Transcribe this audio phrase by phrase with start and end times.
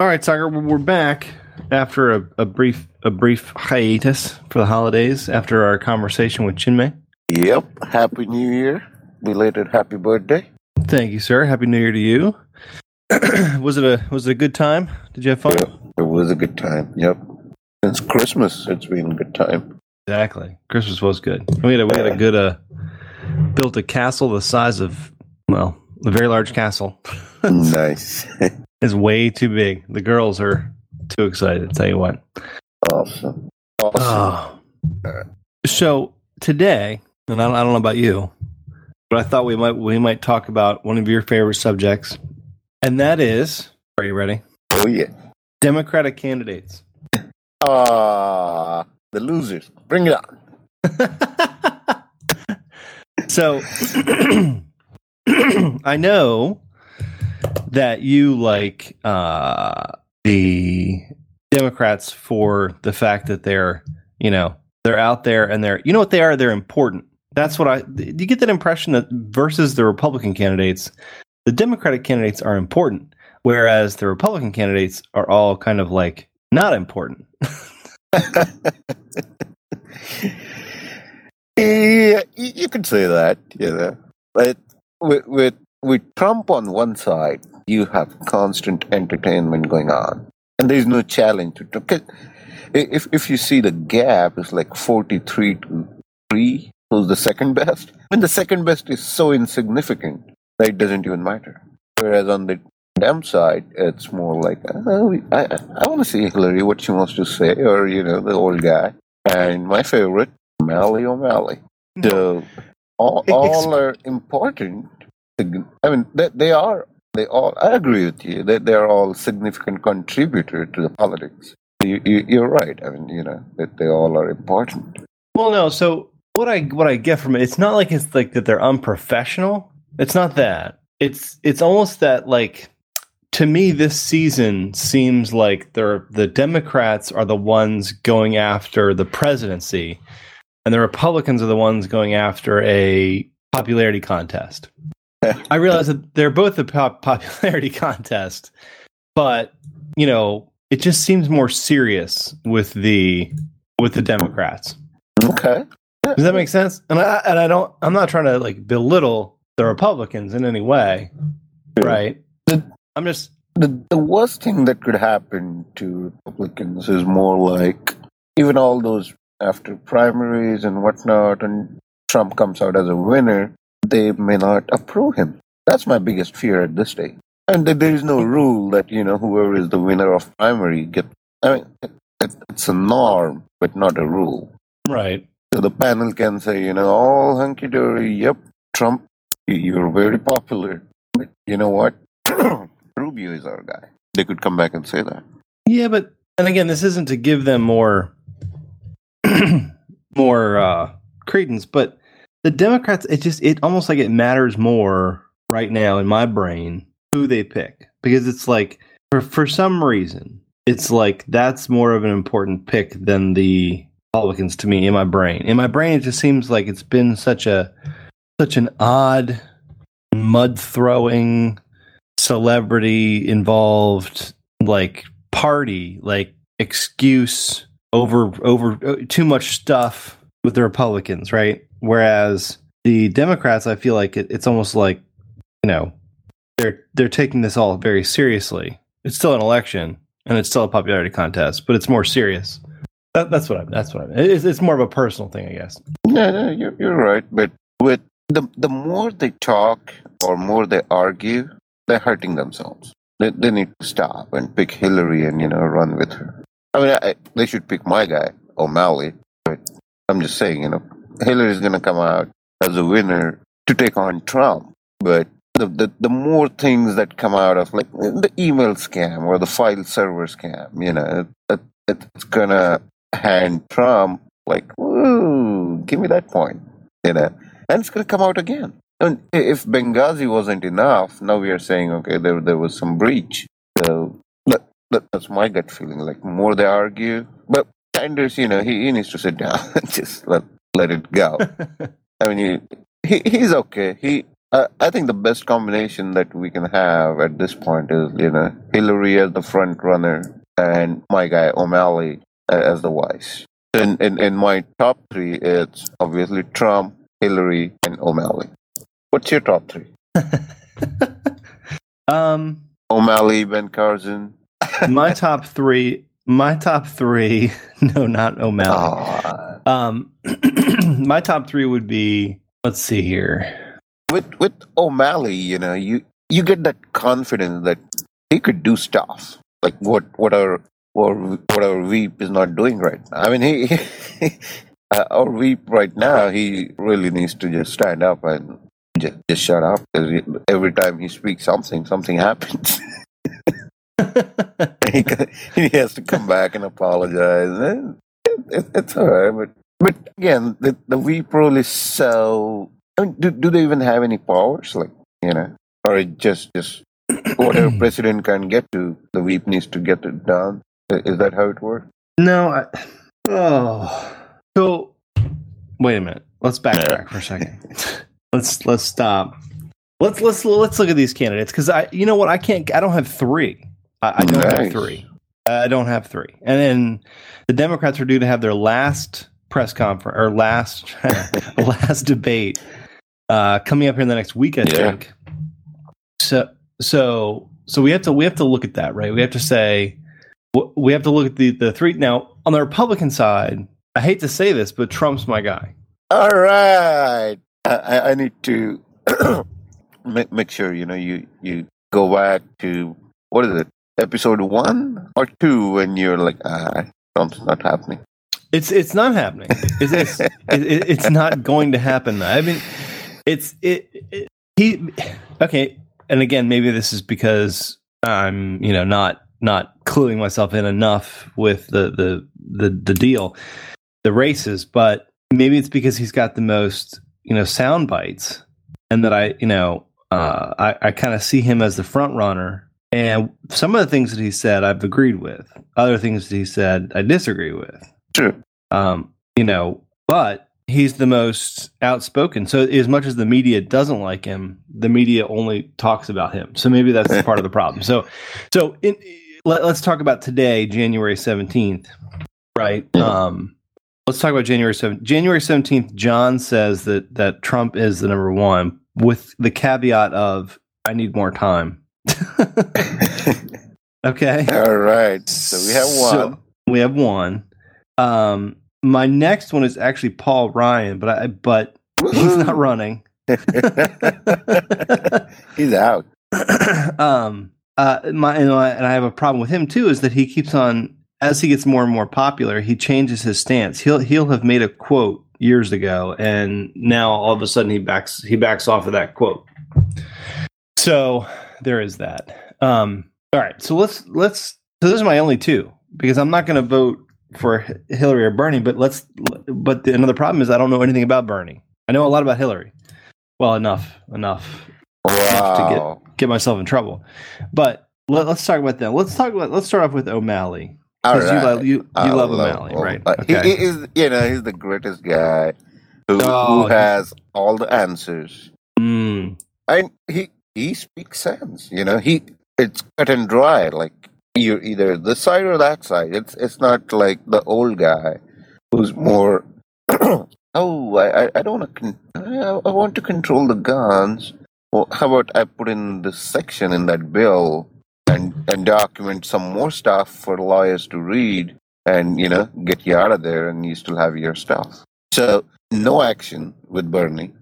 [0.00, 1.28] All right, Tiger, we're back
[1.70, 6.96] after a, a brief a brief hiatus for the holidays after our conversation with Chinmay.
[7.28, 7.84] Yep.
[7.92, 8.84] Happy New Year.
[9.22, 10.50] Belated happy birthday.
[10.80, 11.44] Thank you, sir.
[11.44, 12.36] Happy New Year to you.
[13.60, 14.90] was it a was it a good time?
[15.12, 15.52] Did you have fun?
[15.52, 15.70] Yep.
[15.98, 16.92] It was a good time.
[16.96, 17.16] Yep.
[17.84, 19.78] Since Christmas, it's been a good time.
[20.08, 20.58] Exactly.
[20.68, 21.44] Christmas was good.
[21.62, 22.56] We had a, we had a good uh
[23.54, 25.12] built a castle the size of
[25.48, 27.00] well a very large castle.
[27.44, 28.26] nice.
[28.84, 29.84] it's way too big.
[29.88, 30.70] The girls are
[31.16, 31.72] too excited.
[31.72, 32.22] Tell you what.
[32.92, 33.48] Awesome.
[33.82, 34.60] Awesome.
[35.06, 35.22] Oh.
[35.66, 38.30] So today, and I don't, I don't know about you,
[39.08, 42.18] but I thought we might we might talk about one of your favorite subjects,
[42.82, 43.70] and that is.
[43.98, 44.42] Are you ready?
[44.72, 45.06] Oh yeah.
[45.60, 46.82] Democratic candidates.
[47.66, 49.70] Ah, the losers.
[49.88, 50.38] Bring it on.
[53.28, 53.62] so
[55.84, 56.60] I know
[57.70, 59.92] that you like uh,
[60.24, 61.02] the
[61.50, 63.84] Democrats for the fact that they're,
[64.18, 66.36] you know, they're out there and they're, you know what they are?
[66.36, 67.04] They're important.
[67.34, 70.92] That's what I, you get that impression that versus the Republican candidates,
[71.46, 76.72] the Democratic candidates are important, whereas the Republican candidates are all kind of like not
[76.72, 77.26] important.
[81.56, 83.96] yeah, you could say that, you know.
[84.32, 84.56] But
[85.00, 85.54] with, with
[85.84, 90.26] with Trump on one side, you have constant entertainment going on,
[90.58, 92.02] and there's no challenge to.
[92.72, 95.86] If if you see the gap is like forty three to
[96.30, 97.92] three, who's the second best?
[98.10, 101.62] And the second best is so insignificant that it doesn't even matter.
[102.00, 102.60] Whereas on the
[102.98, 107.14] Dem side, it's more like oh, I I want to see Hillary what she wants
[107.14, 108.94] to say, or you know the old guy.
[109.24, 110.30] And my favorite,
[110.62, 111.58] Malley O'Malley.
[112.02, 112.42] So
[112.98, 114.88] all, all are important.
[115.38, 116.86] I mean, they, they are.
[117.14, 117.54] They all.
[117.60, 118.42] I agree with you.
[118.42, 121.54] They they are all significant contributor to the politics.
[121.82, 122.78] You, you, you're right.
[122.84, 124.98] I mean, you know that they all are important.
[125.34, 125.68] Well, no.
[125.68, 128.62] So what I what I get from it, it's not like it's like that they're
[128.62, 129.72] unprofessional.
[129.98, 130.80] It's not that.
[131.00, 132.68] It's it's almost that like
[133.32, 139.04] to me this season seems like they're the Democrats are the ones going after the
[139.04, 140.00] presidency
[140.64, 144.70] and the Republicans are the ones going after a popularity contest.
[145.50, 148.50] I realize that they're both a pop- popularity contest,
[149.14, 149.54] but
[149.96, 153.32] you know, it just seems more serious with the
[153.80, 154.76] with the Democrats.
[155.22, 155.64] Okay.
[156.02, 156.82] Does that make sense?
[156.90, 160.60] And I and I don't I'm not trying to like belittle the Republicans in any
[160.60, 161.10] way.
[161.80, 162.20] Right?
[162.96, 167.94] I'm just the the worst thing that could happen to Republicans is more like
[168.36, 173.54] even all those after primaries and whatnot, and Trump comes out as a winner,
[173.90, 175.40] they may not approve him.
[175.66, 177.16] That's my biggest fear at this stage.
[177.48, 181.06] And there is no rule that you know whoever is the winner of primary get.
[181.42, 181.66] I mean,
[182.48, 184.52] it's a norm, but not a rule.
[184.88, 185.26] Right.
[185.52, 188.12] So the panel can say, you know, all hunky dory.
[188.14, 188.36] Yep,
[188.72, 189.06] Trump,
[189.46, 190.82] you're very popular.
[191.12, 191.94] But you know what?
[192.96, 193.88] Rubio is our guy.
[194.14, 195.22] They could come back and say that.
[195.68, 198.12] Yeah, but and again, this isn't to give them more
[200.16, 200.92] more uh,
[201.26, 201.98] credence, but
[202.44, 206.86] the Democrats, it just it almost like it matters more right now in my brain
[207.12, 208.78] who they pick because it's like
[209.10, 213.84] for for some reason it's like that's more of an important pick than the
[214.14, 215.42] Republicans to me in my brain.
[215.42, 217.72] In my brain, it just seems like it's been such a
[218.40, 219.40] such an odd
[220.14, 221.58] mud throwing
[222.18, 231.32] celebrity involved like party like excuse over over uh, too much stuff with the Republicans,
[231.32, 231.66] right?
[231.86, 235.00] Whereas the Democrats, I feel like it, it's almost like
[235.62, 235.92] you know
[236.58, 238.78] they're they're taking this all very seriously.
[239.04, 242.60] It's still an election and it's still a popularity contest, but it's more serious.
[243.12, 243.70] That, that's what I'm.
[243.70, 244.06] That's what I.
[244.06, 244.18] Mean.
[244.18, 245.80] It's, it's more of a personal thing, I guess.
[246.06, 247.24] No, no, you're you're right.
[247.30, 249.92] But with the the more they talk
[250.26, 251.48] or more they argue,
[251.86, 252.92] they're hurting themselves.
[253.20, 256.42] They, they need to stop and pick Hillary and you know run with her.
[256.72, 259.12] I mean, I, they should pick my guy O'Malley.
[259.44, 259.60] But
[260.08, 260.82] I'm just saying, you know,
[261.20, 262.28] Hillary's going to come out
[262.62, 264.72] as a winner to take on Trump.
[265.00, 269.38] But the, the the more things that come out of like the email scam or
[269.38, 272.80] the file server scam, you know, it, it, it's gonna
[273.12, 276.60] hand Trump like, woo, give me that point,
[277.04, 277.30] you know,
[277.68, 278.74] and it's gonna come out again.
[279.00, 283.46] And if Benghazi wasn't enough, now we are saying, okay, there there was some breach.
[283.84, 285.98] So that, that, that's my gut feeling.
[285.98, 289.90] Like more they argue, but Sanders, you know, he, he needs to sit down and
[289.90, 290.42] just let
[290.74, 291.38] let it go.
[292.20, 292.68] I mean,
[293.02, 293.96] he, he he's okay.
[294.00, 298.12] He I, I think the best combination that we can have at this point is
[298.16, 300.22] you know Hillary as the front runner
[300.56, 303.46] and my guy O'Malley uh, as the vice.
[303.72, 308.48] In, in in my top three, it's obviously Trump, Hillary, and O'Malley.
[309.10, 309.86] What's your top three?
[312.08, 314.34] um, O'Malley, Ben Carson.
[314.88, 316.04] my top three.
[316.26, 317.52] My top three.
[317.82, 318.70] No, not O'Malley.
[318.70, 320.12] Ah, Um,
[320.98, 322.40] my top three would be.
[322.64, 323.80] Let's see here.
[324.12, 327.78] with with O'Malley, you know, you you get that confidence that
[328.30, 330.62] he could do stuff like what what our
[330.94, 333.22] or what our Veep is not doing right now.
[333.22, 334.38] I mean, he, he
[334.90, 338.58] uh, our Veep right now, he really needs to just stand up and
[338.98, 342.80] just, just shut up because every time he speaks something, something happens.
[344.92, 345.04] he,
[345.54, 347.94] he has to come back and apologize.
[348.50, 349.50] It, it's all right, but
[349.80, 352.70] but again, the the Veep role is so.
[352.98, 354.74] I mean, do do they even have any powers?
[354.74, 354.90] Like
[355.22, 356.82] you know, or it just just
[357.36, 360.62] whatever president can get to, the Veep needs to get it done.
[360.90, 361.86] Is that how it works?
[362.18, 362.66] No, I,
[363.28, 364.16] oh,
[364.56, 364.94] so
[365.80, 366.24] wait a minute.
[366.40, 367.58] Let's backtrack for a second.
[368.32, 369.36] let's let's stop.
[370.00, 372.72] Let's let's let's look at these candidates because I, you know what, I can't.
[372.74, 373.64] I don't have three.
[374.02, 375.06] I, I don't have three.
[375.46, 376.34] I don't have three.
[376.42, 377.00] And then
[377.48, 380.94] the Democrats are due to have their last press conference or last
[381.58, 382.58] last debate
[383.28, 384.74] uh, coming up here in the next week, I Yeah.
[384.76, 385.12] think.
[386.20, 386.48] So
[386.80, 389.12] so so we have to we have to look at that, right?
[389.12, 389.98] We have to say
[390.76, 393.66] we have to look at the the three now on the Republican side.
[393.94, 395.74] I hate to say this, but Trump's my guy.
[396.10, 398.82] All right, I, I I need to
[400.04, 402.96] make make sure you know you you go back to
[403.30, 403.68] what is it,
[403.98, 406.84] episode one or two, when you're like, ah,
[407.16, 407.98] something's not happening.
[408.52, 409.48] It's it's not happening.
[409.80, 412.22] It's it's, it, it- it's not going to happen.
[412.22, 412.60] I mean,
[413.26, 414.88] it's it, it he
[415.40, 415.78] okay.
[416.08, 421.28] And again, maybe this is because I'm you know not not cluing myself in enough
[421.36, 423.36] with the the the, the deal,
[424.04, 428.44] the races, but maybe it's because he's got the most you know sound bites,
[428.90, 432.14] and that I you know uh, I I kind of see him as the front
[432.14, 432.70] runner.
[432.94, 435.52] And some of the things that he said, I've agreed with.
[435.76, 438.40] Other things that he said, I disagree with True.
[438.70, 442.46] um, you know, but he's the most outspoken.
[442.46, 446.54] So as much as the media doesn't like him, the media only talks about him.
[446.54, 447.82] So maybe that's part of the problem.
[447.82, 448.06] So,
[448.52, 448.94] so in,
[449.44, 451.88] let, let's talk about today, January seventeenth,
[452.56, 452.94] right?
[452.94, 453.56] Um,
[454.06, 455.02] let's talk about January seventh.
[455.02, 455.92] January seventeenth.
[455.96, 461.16] John says that that Trump is the number one, with the caveat of I need
[461.16, 461.83] more time.
[464.04, 464.46] okay.
[464.50, 466.38] All right, so we have So- one.
[466.66, 467.44] we have one.
[467.98, 471.76] Um, my next one is actually Paul Ryan, but I but
[472.12, 473.02] he's not running.
[475.56, 476.04] He's out.
[476.98, 479.88] um, uh, my and, I and I have a problem with him too.
[479.88, 483.40] Is that he keeps on as he gets more and more popular, he changes his
[483.40, 483.80] stance.
[483.80, 487.78] He'll he'll have made a quote years ago, and now all of a sudden he
[487.78, 489.46] backs he backs off of that quote.
[490.76, 491.26] So
[491.62, 492.54] there is that.
[492.60, 494.58] Um, all right, so let's let's.
[494.82, 496.98] So those are my only two because I'm not going to vote
[497.38, 498.60] for Hillary or Bernie.
[498.60, 499.06] But let's.
[499.46, 501.62] But the, another problem is I don't know anything about Bernie.
[501.88, 502.72] I know a lot about Hillary.
[503.40, 504.68] Well, enough, enough
[505.06, 505.74] enough to
[506.04, 507.04] get get myself in trouble.
[507.52, 508.94] But let, us talk about them.
[508.94, 509.50] Let's talk about.
[509.50, 511.44] Let's start off with O'Malley All because you right.
[511.44, 513.02] love you you I love O'Malley, right?
[513.04, 513.48] Uh, he- Okay.
[513.56, 515.52] he is, you know, he's the greatest guy
[516.08, 518.50] who, Oh, who has all the answers.
[518.78, 521.68] Mm, And he he speaks sense.
[521.72, 522.22] You know, he
[522.58, 523.68] it's cut and dry.
[523.68, 523.92] Like
[524.34, 526.14] you're either this side or that side.
[526.14, 528.18] It's it's not like the old guy
[528.72, 529.44] who's more.
[530.54, 532.62] oh, I I- don't want to.
[532.64, 534.32] I want to control the guns.
[534.72, 537.68] Well, how about I put in this section in that bill
[538.06, 541.56] and and document some more stuff for lawyers to read
[541.86, 544.82] and you know get you out of there and you still have your stuff.
[545.12, 547.32] So no action with Bernie.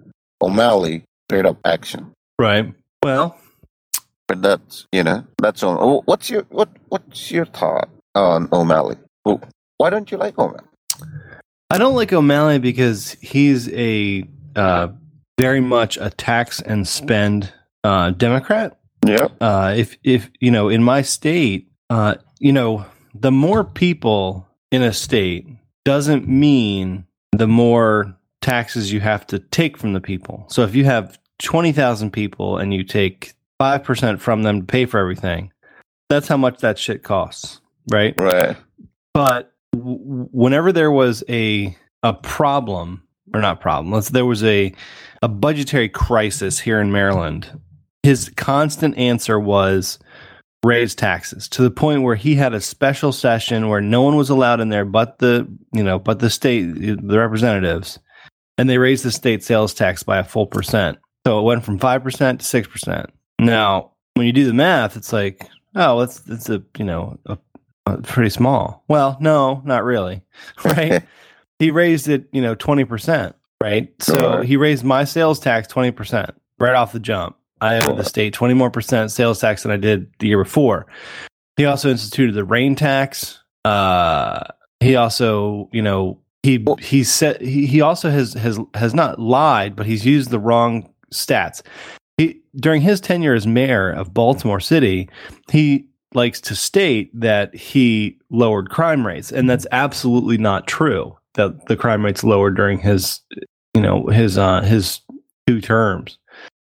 [0.42, 2.12] O'Malley straight up action.
[2.38, 2.74] right.
[3.02, 3.36] Well,
[4.28, 6.02] But that's you know that's on.
[6.04, 8.96] What's your what What's your thought on O'Malley?
[9.78, 10.64] Why don't you like O'Malley?
[11.70, 14.88] I don't like O'Malley because he's a uh,
[15.38, 18.78] very much a tax and spend uh, Democrat.
[19.04, 24.46] Yeah, uh, if if you know in my state, uh, you know, the more people
[24.70, 25.46] in a state
[25.84, 30.46] doesn't mean the more taxes you have to take from the people.
[30.48, 34.66] So if you have twenty thousand people and you take five percent from them to
[34.66, 35.52] pay for everything,
[36.08, 37.60] that's how much that shit costs,
[37.90, 38.14] right?
[38.18, 38.56] right.
[39.14, 43.02] But w- whenever there was a a problem
[43.34, 43.92] or not problem.
[43.92, 44.72] Let's there was a
[45.22, 47.60] a budgetary crisis here in Maryland.
[48.02, 49.98] His constant answer was
[50.64, 54.30] raise taxes to the point where he had a special session where no one was
[54.30, 57.98] allowed in there but the you know but the state the representatives
[58.58, 61.78] and they raised the state sales tax by a full percent so it went from
[61.78, 63.06] 5% to 6%
[63.38, 67.38] now when you do the math it's like oh it's it's a you know a,
[67.86, 70.22] a pretty small well no not really
[70.64, 71.02] right
[71.58, 74.42] he raised it you know 20% right so Sure.
[74.42, 78.54] he raised my sales tax 20% right off the jump I owe the state 20
[78.54, 80.86] more percent sales tax than I did the year before.
[81.56, 83.38] He also instituted the rain tax.
[83.64, 84.40] Uh,
[84.80, 89.76] he also, you know, he he said he, he also has has has not lied,
[89.76, 91.62] but he's used the wrong stats.
[92.18, 95.08] He during his tenure as mayor of Baltimore City,
[95.50, 101.16] he likes to state that he lowered crime rates, and that's absolutely not true.
[101.34, 103.20] That the crime rates lowered during his,
[103.74, 105.00] you know, his uh his
[105.46, 106.18] two terms.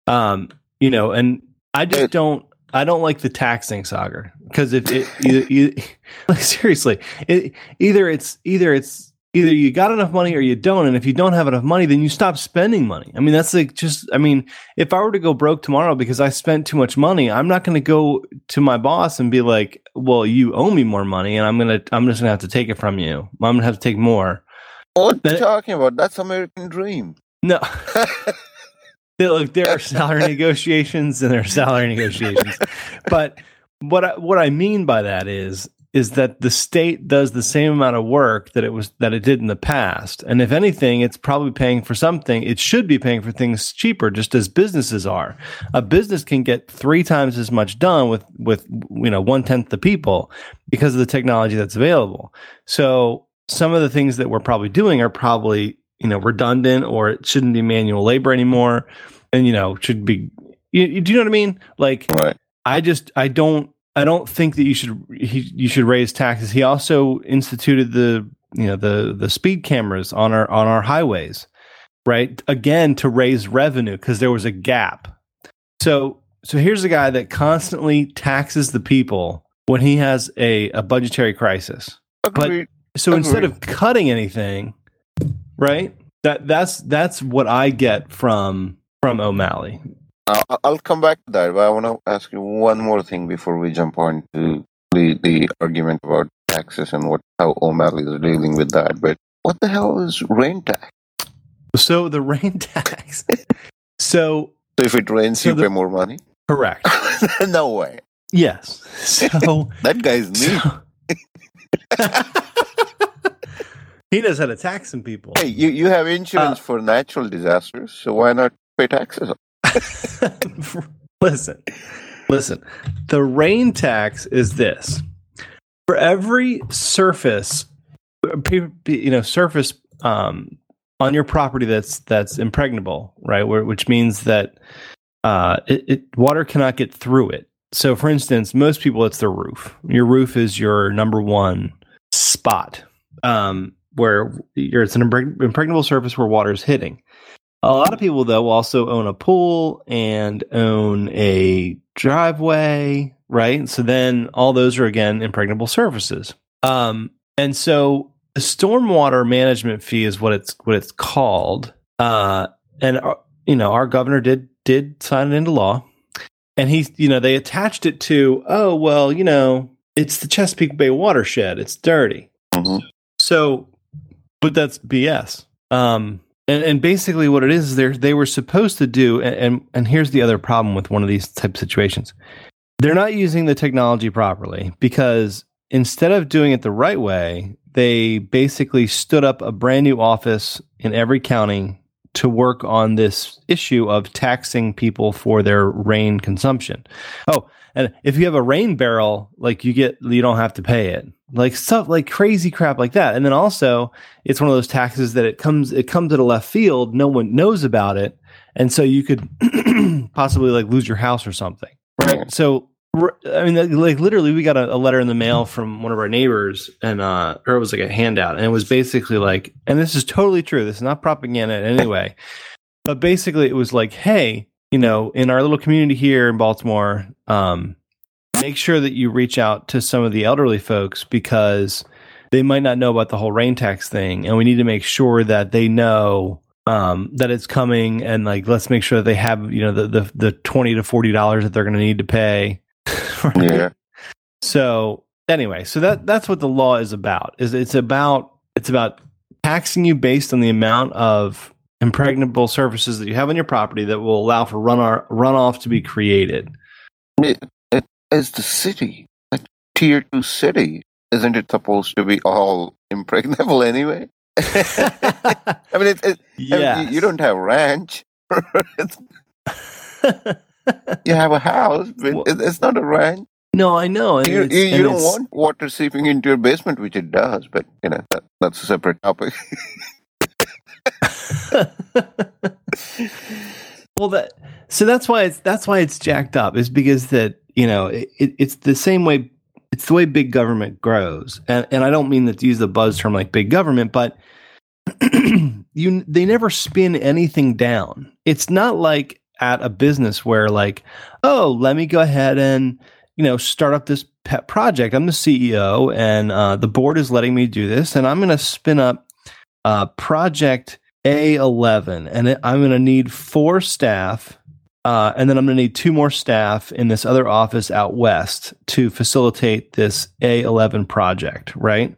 [0.07, 1.41] Um, you know, and
[1.74, 5.81] I just don't I don't like the taxing saga because if it you, either,
[6.27, 10.88] like seriously, it, either it's either it's either you got enough money or you don't,
[10.88, 13.11] and if you don't have enough money, then you stop spending money.
[13.15, 14.45] I mean, that's like just I mean,
[14.77, 17.63] if I were to go broke tomorrow because I spent too much money, I'm not
[17.63, 21.38] going to go to my boss and be like, "Well, you owe me more money,
[21.38, 23.29] and I'm gonna I'm just gonna have to take it from you.
[23.41, 24.43] I'm gonna have to take more."
[24.93, 25.95] What are you talking about?
[25.95, 27.15] That's American dream.
[27.43, 27.59] No.
[29.19, 32.57] Look, there are salary negotiations and there are salary negotiations.
[33.07, 33.38] But
[33.79, 37.74] what I, what I mean by that is is that the state does the same
[37.74, 40.24] amount of work that it was that it did in the past.
[40.24, 42.43] And if anything, it's probably paying for something.
[42.43, 45.38] It should be paying for things cheaper, just as businesses are.
[45.74, 49.69] A business can get three times as much done with with you know one tenth
[49.69, 50.31] the people
[50.69, 52.33] because of the technology that's available.
[52.65, 57.10] So some of the things that we're probably doing are probably you know redundant or
[57.10, 58.88] it shouldn't be manual labor anymore
[59.33, 60.29] and you know should be
[60.71, 62.36] you, you- do you know what i mean like Right.
[62.65, 66.51] i just i don't i don't think that you should he, you should raise taxes
[66.51, 71.48] he also instituted the you know the the speed cameras on our on our highways
[72.05, 75.07] right again to raise revenue because there was a gap
[75.81, 80.81] so so here's a guy that constantly taxes the people when he has a, a
[80.81, 82.67] budgetary crisis Agreed.
[82.95, 84.74] so instead of cutting anything,
[85.57, 85.95] right?
[86.24, 89.81] That that's that's what I get from from O'Malley.
[90.27, 93.27] Uh, I'll come back to that, but I want to ask you one more thing
[93.27, 98.21] before we jump on to the, the argument about taxes and what how O'Malley is
[98.21, 99.01] dealing with that.
[99.01, 100.89] But what the hell is rain tax?
[101.75, 103.25] So the rain tax.
[103.99, 106.17] so So if it rains, So you the- pay more money?
[106.47, 106.87] correct.
[107.47, 107.99] no way.
[108.33, 108.81] Yes.
[108.99, 110.59] So, That guy's me.
[114.11, 115.33] he knows how to tax some people.
[115.37, 119.31] Hey, you, you have insurance Uh, for natural disasters, so why not pay taxes?
[121.21, 121.63] listen,
[122.29, 122.63] listen.
[123.07, 125.01] The rain tax is this:
[125.87, 127.65] for every surface,
[128.87, 130.57] you know, surface um,
[130.99, 133.43] on your property that's that's impregnable, right?
[133.43, 134.57] Where, which means that
[135.23, 137.47] uh, it, it water cannot get through it.
[137.73, 139.75] So, for instance, most people it's their roof.
[139.87, 141.71] Your roof is your number one
[142.11, 142.83] spot
[143.23, 147.01] um, where it's an impregnable surface where water is hitting.
[147.63, 153.70] A lot of people, though, also own a pool and own a driveway, right?
[153.70, 156.34] So then all those are again impregnable surfaces.
[156.63, 161.74] Um, and so the stormwater management fee is what it's what it's called.
[162.00, 162.48] Uh,
[162.82, 163.15] and uh,
[163.46, 165.84] you know, our governor did did sign it into law,
[166.58, 170.77] and he, you know, they attached it to, oh well, you know, it's the Chesapeake
[170.77, 171.60] Bay watershed.
[171.60, 172.30] It's dirty.
[172.53, 172.82] Mhm.
[173.20, 173.70] So,
[174.39, 175.46] but that's BS.
[175.70, 179.67] Um, and, and basically, what it is, they they were supposed to do, and, and
[179.74, 182.13] and here's the other problem with one of these type of situations:
[182.79, 188.17] they're not using the technology properly because instead of doing it the right way, they
[188.20, 191.80] basically stood up a brand new office in every county
[192.13, 196.86] to work on this issue of taxing people for their rain consumption.
[197.27, 200.62] Oh, and if you have a rain barrel, like you get, you don't have to
[200.62, 201.08] pay it.
[201.34, 203.15] Like stuff like crazy crap like that.
[203.15, 203.94] And then also,
[204.25, 206.94] it's one of those taxes that it comes, it comes to the left field.
[206.94, 208.18] No one knows about it,
[208.56, 209.27] and so you could
[210.13, 211.70] possibly like lose your house or something.
[212.01, 212.30] Right.
[212.32, 215.93] So, I mean, like, literally, we got a, a letter in the mail from one
[215.93, 219.17] of our neighbors, and uh, or it was like a handout, and it was basically
[219.17, 220.65] like, and this is totally true.
[220.65, 222.15] This is not propaganda in any way,
[222.83, 227.07] but basically, it was like, hey, you know, in our little community here in Baltimore,
[227.27, 227.77] um,
[228.41, 231.86] make sure that you reach out to some of the elderly folks because
[232.31, 234.83] they might not know about the whole rain tax thing, and we need to make
[234.83, 239.15] sure that they know um, that it's coming, and like let's make sure that they
[239.15, 242.00] have you know the the, the twenty to forty dollars that they're going to need
[242.00, 242.60] to pay.
[243.35, 243.51] Right?
[243.51, 243.69] Yeah.
[244.41, 247.35] So anyway, so that that's what the law is about.
[247.37, 249.01] Is it's about it's about
[249.43, 253.85] taxing you based on the amount of impregnable surfaces that you have on your property
[253.85, 254.77] that will allow for run
[255.09, 256.49] runoff to be created.
[257.21, 259.39] It, it, as the city, a
[259.75, 264.07] tier two city, isn't it supposed to be all impregnable anyway?
[264.37, 266.77] I mean, it, it, yeah.
[266.77, 268.05] I mean, you don't have ranch.
[271.06, 273.27] you have a house, but well, it's not a ranch.
[273.53, 274.20] No, I know.
[274.20, 277.89] You, you, you don't want water seeping into your basement, which it does, but you
[277.89, 279.34] know that, that's a separate topic.
[284.00, 284.32] well, that
[284.70, 288.10] so that's why it's that's why it's jacked up is because that you know it,
[288.18, 289.30] it's the same way
[289.72, 292.68] it's the way big government grows, and and I don't mean that to use the
[292.68, 294.18] buzz term like big government, but
[295.74, 298.12] you they never spin anything down.
[298.25, 300.83] It's not like at a business where like
[301.24, 302.79] oh let me go ahead and
[303.21, 304.95] you know, start up this pet project.
[304.95, 308.29] I'm the CEO, and uh, the board is letting me do this, and I'm going
[308.29, 309.05] to spin up
[309.65, 314.39] uh, Project A11, and I'm going to need four staff,
[314.86, 317.95] uh, and then I'm going to need two more staff in this other office out
[317.95, 321.55] west to facilitate this A11 project.
[321.55, 321.95] Right?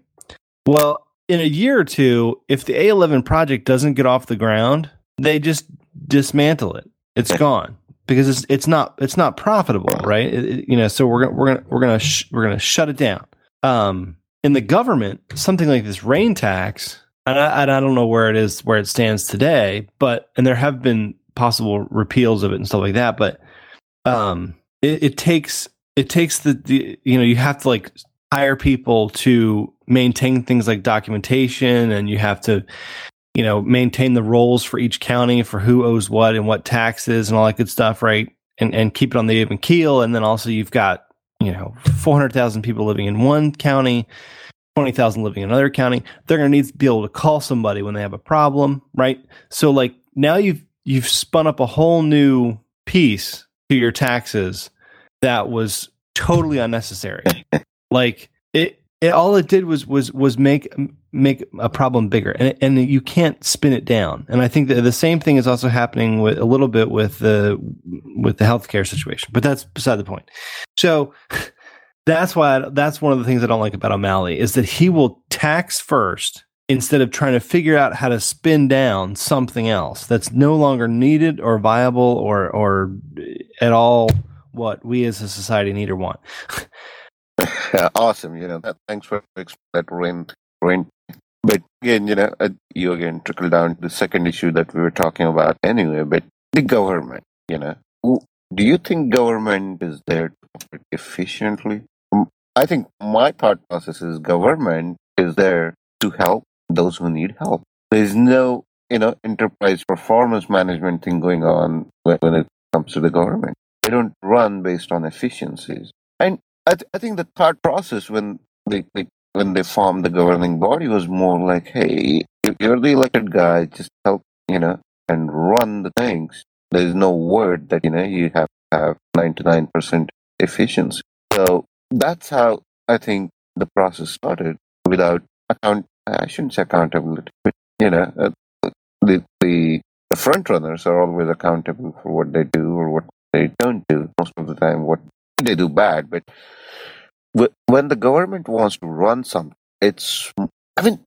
[0.65, 4.89] Well, in a year or two, if the A11 project doesn't get off the ground,
[5.17, 5.65] they just
[6.07, 6.89] dismantle it.
[7.15, 7.77] It's gone
[8.08, 10.34] because it's it's not it's not profitable, right?
[10.34, 12.89] It, it, you know, so we're gonna we're gonna we're gonna sh- we're gonna shut
[12.89, 13.25] it down.
[13.62, 18.08] Um, in the government, something like this rain tax, and I, and I don't know
[18.08, 22.51] where it is where it stands today, but and there have been possible repeals of
[22.51, 23.39] it and stuff like that, but
[24.05, 27.91] um, it, it takes it takes the, the you know you have to like
[28.34, 32.65] hire people to maintain things like documentation and you have to
[33.33, 37.29] you know, maintain the roles for each county for who owes what and what taxes
[37.29, 38.29] and all that good stuff, right?
[38.59, 40.01] And and keep it on the even keel.
[40.01, 41.05] And then also you've got,
[41.39, 44.07] you know, four hundred thousand people living in one county,
[44.75, 46.03] twenty thousand living in another county.
[46.27, 49.23] They're gonna need to be able to call somebody when they have a problem, right?
[49.49, 54.69] So like now you've you've spun up a whole new piece to your taxes
[55.23, 57.23] that was totally unnecessary.
[57.91, 60.73] like it it, all it did was was was make
[61.11, 64.25] make a problem bigger, and and you can't spin it down.
[64.29, 67.19] And I think that the same thing is also happening with a little bit with
[67.19, 67.57] the
[68.15, 70.31] with the healthcare situation, but that's beside the point.
[70.77, 71.13] So
[72.05, 74.63] that's why I, that's one of the things I don't like about O'Malley is that
[74.63, 79.67] he will tax first instead of trying to figure out how to spin down something
[79.67, 82.95] else that's no longer needed or viable or or
[83.59, 84.09] at all
[84.53, 86.21] what we as a society need or want.
[87.95, 88.36] Awesome.
[88.36, 89.23] You know, thanks for
[89.73, 90.27] that rain,
[90.62, 90.88] rain.
[91.41, 94.82] But again, you know, uh, you again trickle down to the second issue that we
[94.82, 96.03] were talking about anyway.
[96.03, 97.75] But the government, you know,
[98.53, 101.84] do you think government is there to operate efficiently?
[102.56, 107.63] I think my thought process is government is there to help those who need help.
[107.89, 112.99] There's no, you know, enterprise performance management thing going on when, when it comes to
[112.99, 113.56] the government.
[113.82, 115.91] They don't run based on efficiencies.
[116.19, 120.10] And I, th- I think the thought process when they, they when they formed the
[120.10, 122.21] governing body was more like, hey,
[122.60, 126.43] you're the elected guy, just help, you know, and run the things.
[126.71, 131.02] There's no word that you know you have to have 99% efficiency.
[131.34, 135.86] So that's how I think the process started without account.
[136.08, 138.69] I shouldn't say accountability, but you know, uh,
[139.02, 143.52] the the the front runners are always accountable for what they do or what they
[143.60, 144.10] don't do.
[144.19, 144.99] Most of the time, what
[145.45, 146.23] they do bad, but
[147.65, 150.32] when the government wants to run something, it's
[150.77, 150.99] I mean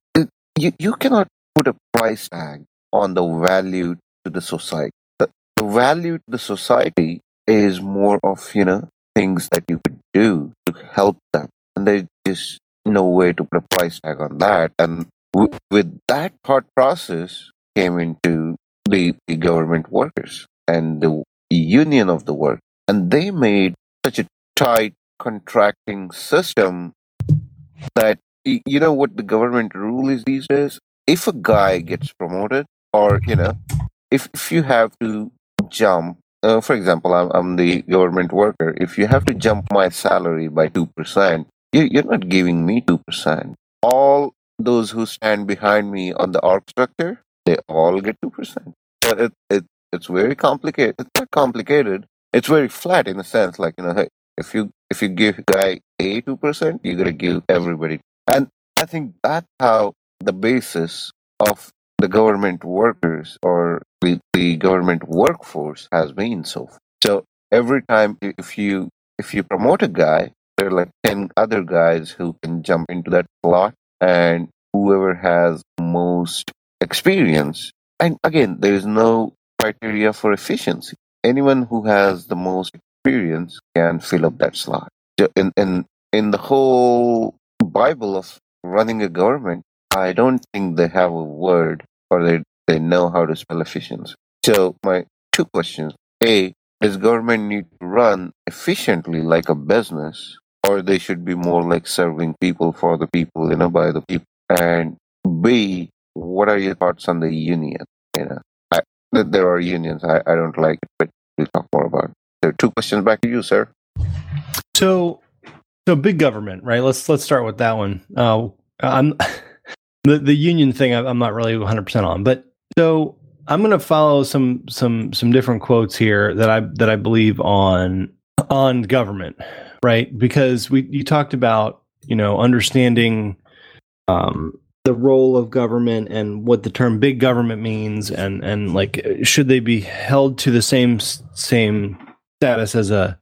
[0.58, 4.92] you you cannot put a price tag on the value to the society.
[5.18, 9.98] The, the value to the society is more of you know things that you could
[10.12, 11.86] do to help them, and
[12.24, 14.72] there's no way to put a price tag on that.
[14.78, 18.56] And w- with that thought process came into
[18.88, 23.74] the, the government workers and the union of the work, and they made
[24.06, 26.92] such a tight contracting system
[27.96, 30.78] that you know what the government rule is these days?
[31.08, 33.54] If a guy gets promoted or you know
[34.12, 35.32] if if you have to
[35.68, 39.88] jump uh, for example I'm, I'm the government worker if you have to jump my
[39.88, 46.12] salary by 2% you, you're not giving me 2% all those who stand behind me
[46.12, 48.72] on the org structure they all get 2%
[49.04, 53.74] it, it, it's very complicated it's not complicated it's very flat in a sense like
[53.78, 57.42] you know hey, if you if you give guy A two percent, you're gonna give
[57.48, 58.00] everybody.
[58.32, 65.08] And I think that's how the basis of the government workers or the, the government
[65.08, 66.78] workforce has been so far.
[67.02, 71.62] So every time if you if you promote a guy, there are like ten other
[71.62, 73.72] guys who can jump into that slot,
[74.02, 77.72] and whoever has most experience.
[77.98, 80.96] And again, there is no criteria for efficiency.
[81.26, 84.88] Anyone who has the most experience can fill up that slot.
[85.34, 91.10] In in in the whole Bible of running a government, I don't think they have
[91.10, 94.14] a word or they, they know how to spell efficiency.
[94.44, 95.94] So my two questions.
[96.22, 101.62] A, does government need to run efficiently like a business or they should be more
[101.62, 104.26] like serving people for the people, you know, by the people?
[104.48, 104.96] And
[105.42, 107.84] B, what are your thoughts on the union?
[108.16, 108.40] You know,
[109.14, 110.04] I, there are unions.
[110.04, 112.10] I, I don't like it, but we'll talk more about.
[112.42, 113.68] There are two questions back to you, sir.
[114.74, 115.20] So,
[115.88, 116.82] so big government, right?
[116.82, 118.04] Let's let's start with that one.
[118.16, 118.48] Uh,
[118.80, 119.16] I'm
[120.04, 120.94] the the union thing.
[120.94, 122.44] I'm not really 100 percent on, but
[122.78, 123.16] so
[123.48, 127.40] I'm going to follow some some some different quotes here that I that I believe
[127.40, 128.12] on
[128.50, 129.36] on government,
[129.84, 130.16] right?
[130.18, 133.36] Because we you talked about you know understanding
[134.08, 139.04] um, the role of government and what the term big government means, and and like
[139.24, 141.98] should they be held to the same same
[142.40, 143.18] status as a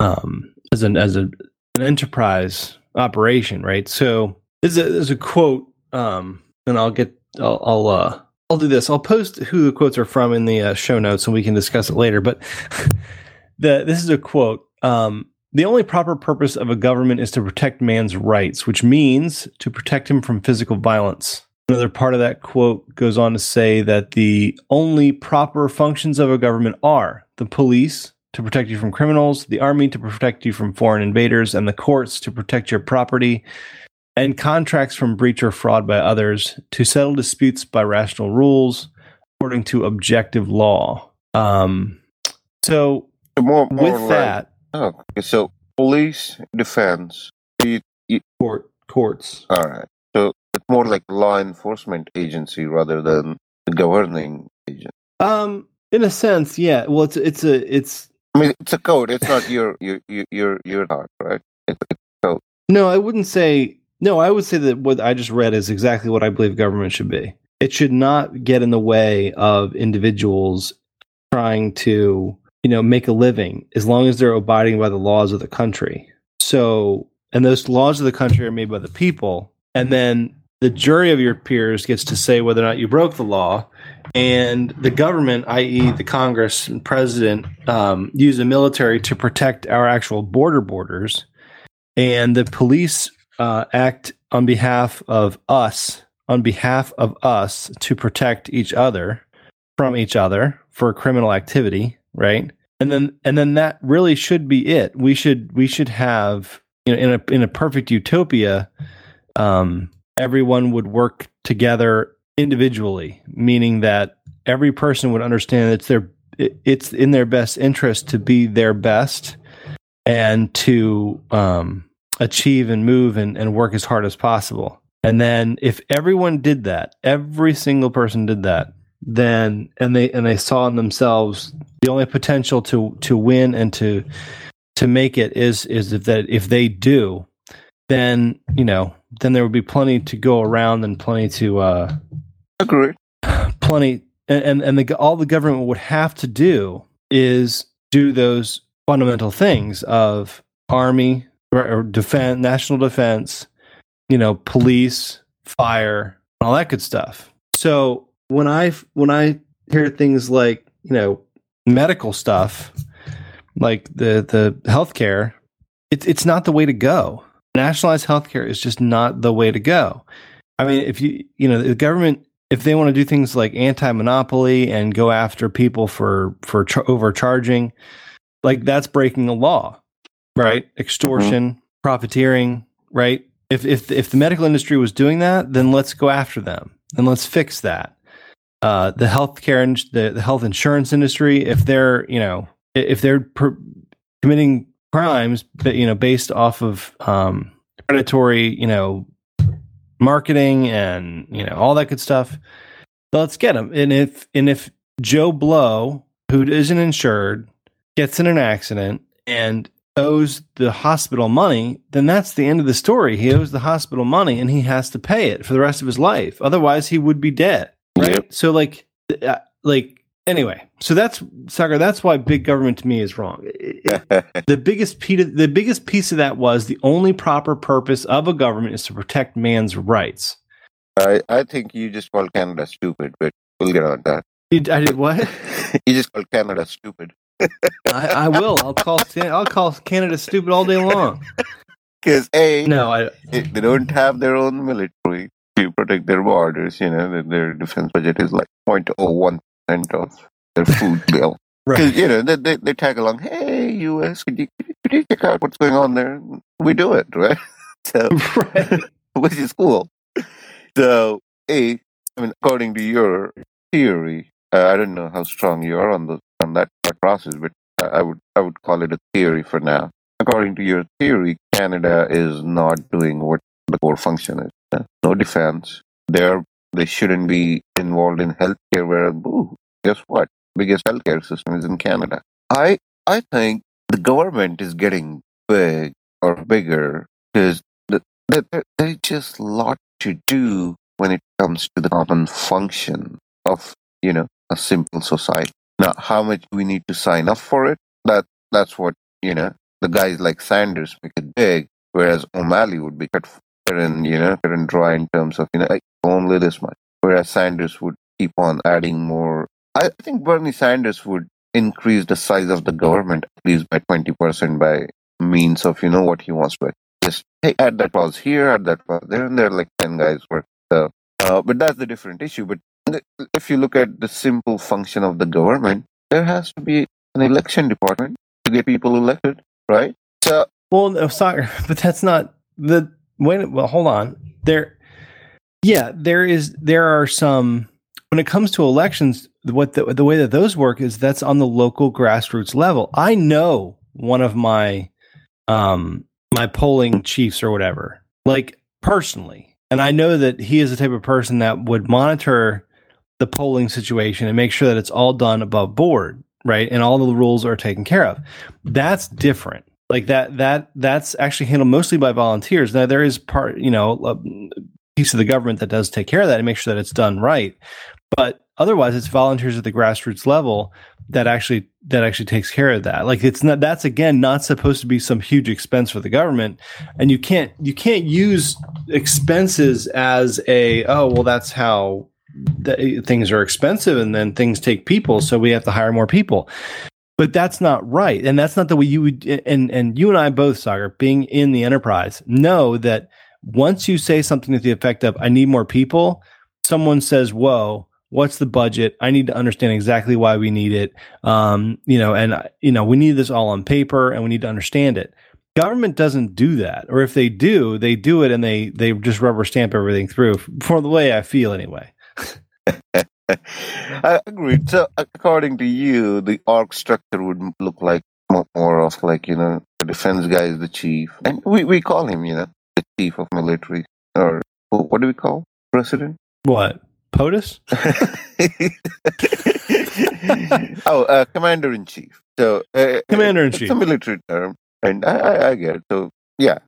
[0.00, 1.28] um, as an as a
[1.74, 3.86] an enterprise operation, right?
[3.86, 8.68] So there's a, there's a quote, um, and I'll get I'll, I'll uh I'll do
[8.68, 8.88] this.
[8.88, 11.52] I'll post who the quotes are from in the uh, show notes, and we can
[11.52, 12.22] discuss it later.
[12.22, 12.42] But
[13.58, 14.64] the this is a quote.
[14.80, 19.48] Um, the only proper purpose of a government is to protect man's rights, which means
[19.58, 21.46] to protect him from physical violence.
[21.66, 26.30] Another part of that quote goes on to say that the only proper functions of
[26.30, 30.52] a government are the police to protect you from criminals, the army to protect you
[30.52, 33.42] from foreign invaders, and the courts to protect your property
[34.14, 38.88] and contracts from breach or fraud by others to settle disputes by rational rules
[39.40, 41.10] according to objective law.
[41.32, 41.98] Um,
[42.62, 43.08] so,
[43.40, 47.30] more, more with like, that, oh, okay, so police, defense,
[47.64, 49.46] you, you, court, courts.
[49.50, 49.86] All right.
[50.14, 53.36] So it's more like law enforcement agency rather than
[53.66, 54.92] the governing agent.
[55.20, 56.86] Um, in a sense, yeah.
[56.86, 58.08] Well, it's it's a it's.
[58.34, 59.10] I mean, it's a code.
[59.10, 61.40] It's not your your your your thought, right?
[61.68, 62.40] It's a code.
[62.68, 66.10] No, I wouldn't say no, I would say that what I just read is exactly
[66.10, 67.34] what I believe government should be.
[67.60, 70.74] It should not get in the way of individuals
[71.32, 72.36] trying to,
[72.66, 75.46] you know, make a living as long as they're abiding by the laws of the
[75.46, 76.12] country.
[76.40, 80.70] So, and those laws of the country are made by the people, and then the
[80.70, 83.68] jury of your peers gets to say whether or not you broke the law,
[84.16, 89.86] and the government, i.e., the Congress and president, um, use the military to protect our
[89.86, 91.24] actual border borders,
[91.96, 98.50] and the police uh, act on behalf of us, on behalf of us to protect
[98.52, 99.22] each other
[99.76, 102.50] from each other for criminal activity, right?
[102.80, 104.96] And then and then that really should be it.
[104.96, 108.68] We should we should have you know in a in a perfect utopia,
[109.36, 116.92] um, everyone would work together individually, meaning that every person would understand it's their it's
[116.92, 119.36] in their best interest to be their best
[120.04, 121.88] and to um,
[122.20, 124.80] achieve and move and, and work as hard as possible.
[125.02, 128.72] And then if everyone did that, every single person did that,
[129.06, 133.72] then and they and they saw in themselves the only potential to to win and
[133.72, 134.04] to
[134.74, 137.26] to make it is is that if they do,
[137.88, 141.96] then you know then there would be plenty to go around and plenty to uh
[142.60, 142.92] agree
[143.60, 149.30] plenty and and, the, all the government would have to do is do those fundamental
[149.30, 153.46] things of army or defense, national defense,
[154.08, 157.32] you know, police, fire, all that good stuff.
[157.54, 161.20] So when I when I hear things like you know
[161.66, 162.72] medical stuff,
[163.56, 165.32] like the the healthcare,
[165.90, 167.24] it's it's not the way to go.
[167.54, 170.04] Nationalized healthcare is just not the way to go.
[170.58, 173.52] I mean, if you you know the government if they want to do things like
[173.56, 177.72] anti-monopoly and go after people for for overcharging,
[178.42, 179.80] like that's breaking the law
[180.36, 180.68] right?
[180.78, 181.60] Extortion, mm-hmm.
[181.82, 183.26] profiteering, right?
[183.50, 187.06] If if if the medical industry was doing that, then let's go after them and
[187.06, 187.95] let's fix that.
[188.62, 193.20] Uh, the healthcare and the, the health insurance industry, if they're you know if they're
[193.20, 193.58] per-
[194.22, 197.52] committing crimes, but you know based off of um,
[197.86, 199.06] predatory, you know,
[200.00, 202.38] marketing and you know all that good stuff,
[203.12, 203.72] let's get them.
[203.74, 207.48] And if and if Joe Blow, who isn't insured,
[207.96, 212.74] gets in an accident and owes the hospital money, then that's the end of the
[212.74, 213.16] story.
[213.16, 215.86] He owes the hospital money and he has to pay it for the rest of
[215.86, 216.40] his life.
[216.42, 217.70] Otherwise, he would be dead.
[217.96, 218.14] Right?
[218.14, 218.32] Yep.
[218.32, 218.86] So like,
[219.22, 221.78] uh, like anyway, so that's Sagar.
[221.78, 223.46] That's why big government to me is wrong.
[224.46, 228.28] The biggest piece, of, the biggest piece of that was the only proper purpose of
[228.28, 230.36] a government is to protect man's rights.
[230.96, 234.24] I, I think you just called Canada stupid, but we'll get on that.
[234.50, 235.18] You- I did what?
[235.86, 237.12] you just called Canada stupid.
[237.40, 237.48] I,
[238.08, 238.56] I will.
[238.60, 239.00] I'll call.
[239.20, 241.24] I'll call Canada stupid all day long.
[242.02, 243.10] Because A, No, I.
[243.32, 246.80] they don't have their own military to protect their borders.
[246.80, 249.40] You know, their- defense budget is like 0.01%
[249.94, 251.36] of their food bill.
[251.66, 255.24] Because, you know, they, they, they tag along, hey, US, could you, could you check
[255.24, 256.20] out what's going on there?
[256.60, 257.38] We do it, right?
[257.86, 258.80] So, right.
[259.14, 259.88] which is cool.
[260.76, 261.78] So, A,
[262.16, 263.32] I mean, according to your
[263.72, 266.68] theory, uh, I don't know how strong you are on the on that
[267.00, 269.90] process, but I would I would call it a theory for now.
[270.18, 273.38] According to your theory, Canada is not doing what
[273.68, 274.50] the core function is.
[275.02, 275.82] No defense.
[276.08, 278.86] They're they shouldn't be involved in healthcare.
[278.86, 280.28] Whereas, ooh, guess what?
[280.56, 282.22] Biggest healthcare system is in Canada.
[282.50, 288.98] I I think the government is getting big or bigger because the, the, there- there's
[289.02, 294.26] just a lot to do when it comes to the common function of you know
[294.52, 295.52] a simple society.
[295.78, 297.78] Now, how much we need to sign up for it?
[298.04, 299.52] That that's what you know.
[299.82, 303.26] The guys like Sanders make it big, whereas O'Malley would be cut
[303.70, 306.76] and you know and dry in terms of you know only this much.
[307.00, 309.46] Whereas Sanders would keep on adding more.
[309.74, 314.12] I think Bernie Sanders would increase the size of the government at least by twenty
[314.12, 314.86] percent by
[315.20, 316.72] means of you know what he wants to
[317.06, 320.20] just hey add that clause here, add that clause there, and there like ten guys
[320.30, 320.44] work.
[320.72, 322.46] So, uh, but that's the different issue.
[322.46, 322.58] But
[323.34, 327.22] if you look at the simple function of the government, there has to be an
[327.22, 329.94] election department to get people elected, right?
[330.24, 332.92] So Well, no, Sagar, but that's not the.
[333.18, 334.16] Wait, well, hold on.
[334.44, 334.76] There,
[335.62, 336.54] yeah, there is.
[336.60, 337.68] There are some.
[338.10, 341.38] When it comes to elections, what the the way that those work is that's on
[341.38, 342.90] the local grassroots level.
[342.94, 344.90] I know one of my,
[345.48, 350.76] um, my polling chiefs or whatever, like personally, and I know that he is the
[350.76, 352.66] type of person that would monitor
[353.18, 356.98] the polling situation and make sure that it's all done above board, right, and all
[356.98, 358.20] the rules are taken care of.
[358.64, 362.74] That's different like that that that's actually handled mostly by volunteers.
[362.74, 364.16] Now there is part you know a
[364.96, 366.90] piece of the government that does take care of that and make sure that it's
[366.90, 367.56] done right.
[368.16, 370.72] But otherwise it's volunteers at the grassroots level
[371.08, 373.06] that actually that actually takes care of that.
[373.06, 376.60] Like it's not that's again not supposed to be some huge expense for the government.
[376.98, 378.56] And you can't you can't use
[378.88, 382.08] expenses as a oh well that's how
[382.58, 386.06] the, things are expensive and then things take people so we have to hire more
[386.06, 386.50] people
[387.16, 388.24] but that's not right.
[388.24, 391.24] And that's not the way you would and and you and i both sagar being
[391.24, 393.08] in the enterprise know that
[393.42, 396.22] once you say something to the effect of i need more people
[396.64, 398.96] someone says whoa what's the budget?
[399.00, 400.94] I need to understand exactly why we need it.
[401.24, 404.42] Um, you know and you know we need this all on paper and we need
[404.42, 405.14] to understand it.
[405.54, 406.86] Government doesn't do that.
[406.88, 410.34] Or if they do they do it and they they just rubber stamp everything through.
[410.62, 411.92] For the way i feel anyway
[413.28, 414.58] I agree.
[414.68, 419.36] So, according to you, the org structure would look like mo- more of like you
[419.36, 422.82] know the defense guy is the chief, and we we call him you know the
[422.98, 423.84] chief of military,
[424.14, 426.16] or what do we call president?
[426.44, 427.60] what potus
[430.86, 432.20] oh, uh, commander in chief.
[432.38, 433.62] So, uh, Commander-in-chief.
[433.62, 435.82] It's a military term, and I, I, I get it.
[435.90, 436.58] So, yeah,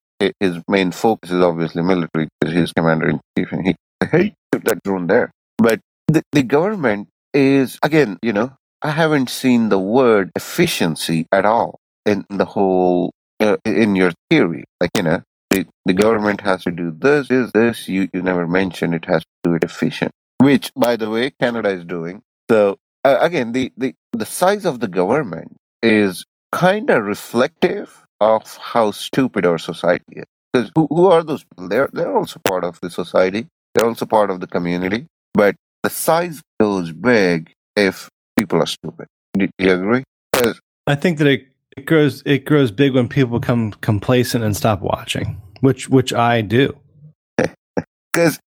[0.40, 3.76] his main focus is obviously military because he's commander in chief, and he
[4.10, 5.30] hey took that drone there.
[5.58, 11.44] But the, the government is again, you know, I haven't seen the word efficiency at
[11.44, 14.64] all in the whole uh, in your theory.
[14.80, 17.88] Like you know, the, the government has to do this, is this.
[17.88, 21.70] You you never mention it has to do it efficient, which by the way, Canada
[21.70, 22.22] is doing.
[22.50, 28.56] So uh, again, the, the the size of the government is kind of reflective of
[28.56, 30.24] how stupid our society is.
[30.52, 31.68] Because who, who are those people?
[31.68, 33.46] They're they're also part of the society.
[33.74, 35.06] They're also part of the community.
[35.34, 39.06] But the size goes big if people are stupid.
[39.36, 40.04] Do you agree?
[40.86, 44.80] I think that it, it grows it grows big when people become complacent and stop
[44.80, 46.78] watching, which which I do.
[48.12, 48.40] Because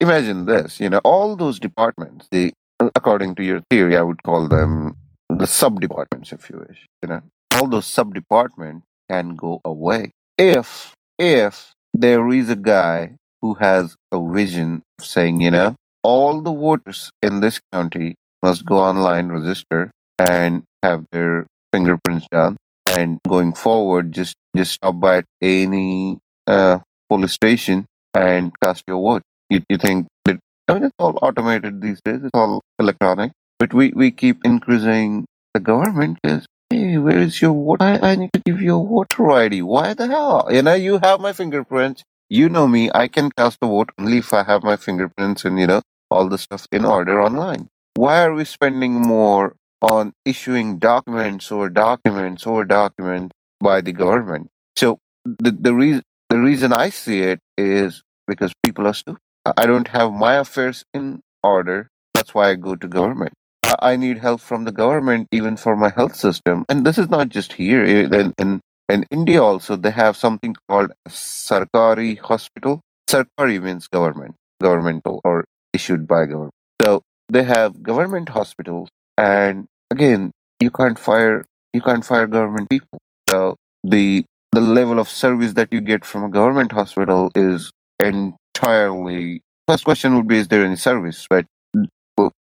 [0.00, 4.48] imagine this, you know, all those departments, the according to your theory, I would call
[4.48, 4.96] them
[5.30, 6.86] the sub departments, if you wish.
[7.02, 7.22] You know,
[7.54, 13.96] all those sub departments can go away if if there is a guy who has
[14.12, 19.28] a vision of saying, you know, all the voters in this county must go online,
[19.28, 22.56] register, and have their fingerprints done.
[22.96, 29.00] And going forward, just just stop by at any uh, police station and cast your
[29.02, 29.22] vote.
[29.50, 30.38] You, you think that
[30.68, 32.20] I mean, it's all automated these days.
[32.22, 33.32] It's all electronic.
[33.58, 37.82] But we, we keep increasing the government is, hey, where is your voter?
[37.84, 39.62] I, I need to give you a voter ID.
[39.62, 40.48] Why the hell?
[40.50, 42.02] You know, you have my fingerprints.
[42.28, 42.90] You know me.
[42.94, 45.82] I can cast a vote only if I have my fingerprints and, you know,
[46.14, 47.68] all the stuff in order online.
[47.94, 54.48] Why are we spending more on issuing documents or documents or documents by the government?
[54.76, 59.20] So the, the reason the reason I see it is because people are stupid.
[59.56, 61.88] I don't have my affairs in order.
[62.14, 63.34] That's why I go to government.
[63.80, 66.64] I need help from the government even for my health system.
[66.68, 67.84] And this is not just here.
[67.84, 72.80] In, in, in India also, they have something called Sarkari hospital.
[73.08, 76.54] Sarkari means government, governmental or issued by government.
[76.80, 78.88] So they have government hospitals.
[79.18, 82.98] And again, you can't fire, you can't fire government people.
[83.28, 89.42] So the, the level of service that you get from a government hospital is entirely,
[89.68, 91.26] first question would be, is there any service?
[91.28, 91.46] But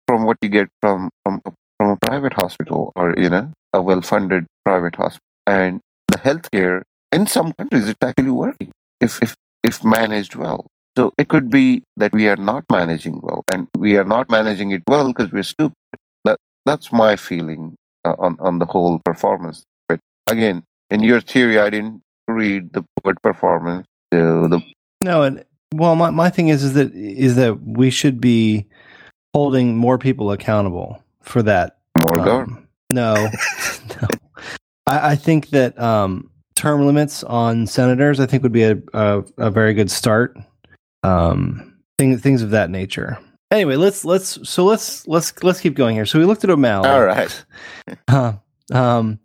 [0.07, 1.41] from what you get from from
[1.77, 5.27] from a private hospital or you know a well-funded private hospital.
[5.45, 10.65] And the healthcare in some countries it's actually working if if if managed well.
[10.97, 14.71] So it could be that we are not managing well, and we are not managing
[14.71, 15.77] it well because we're stupid.
[16.25, 19.61] That that's my feeling uh, on on the whole performance.
[19.87, 23.85] But again, in your theory, I didn't read the word performance.
[24.11, 24.59] So the
[25.03, 28.65] no, and well, my, my thing is is that is that we should be
[29.35, 31.77] holding more people accountable for that.
[32.09, 32.67] More um, government?
[32.91, 33.13] No,
[34.01, 34.07] no.
[34.87, 39.23] I, I, think that um, term limits on senators, I think, would be a, a,
[39.37, 40.35] a very good start.
[41.07, 43.17] Um, things things of that nature.
[43.49, 46.05] Anyway, let's let's so let's let's let's keep going here.
[46.05, 46.89] So we looked at O'Malley.
[46.89, 47.45] All right.
[48.07, 48.33] uh,
[48.73, 49.19] um,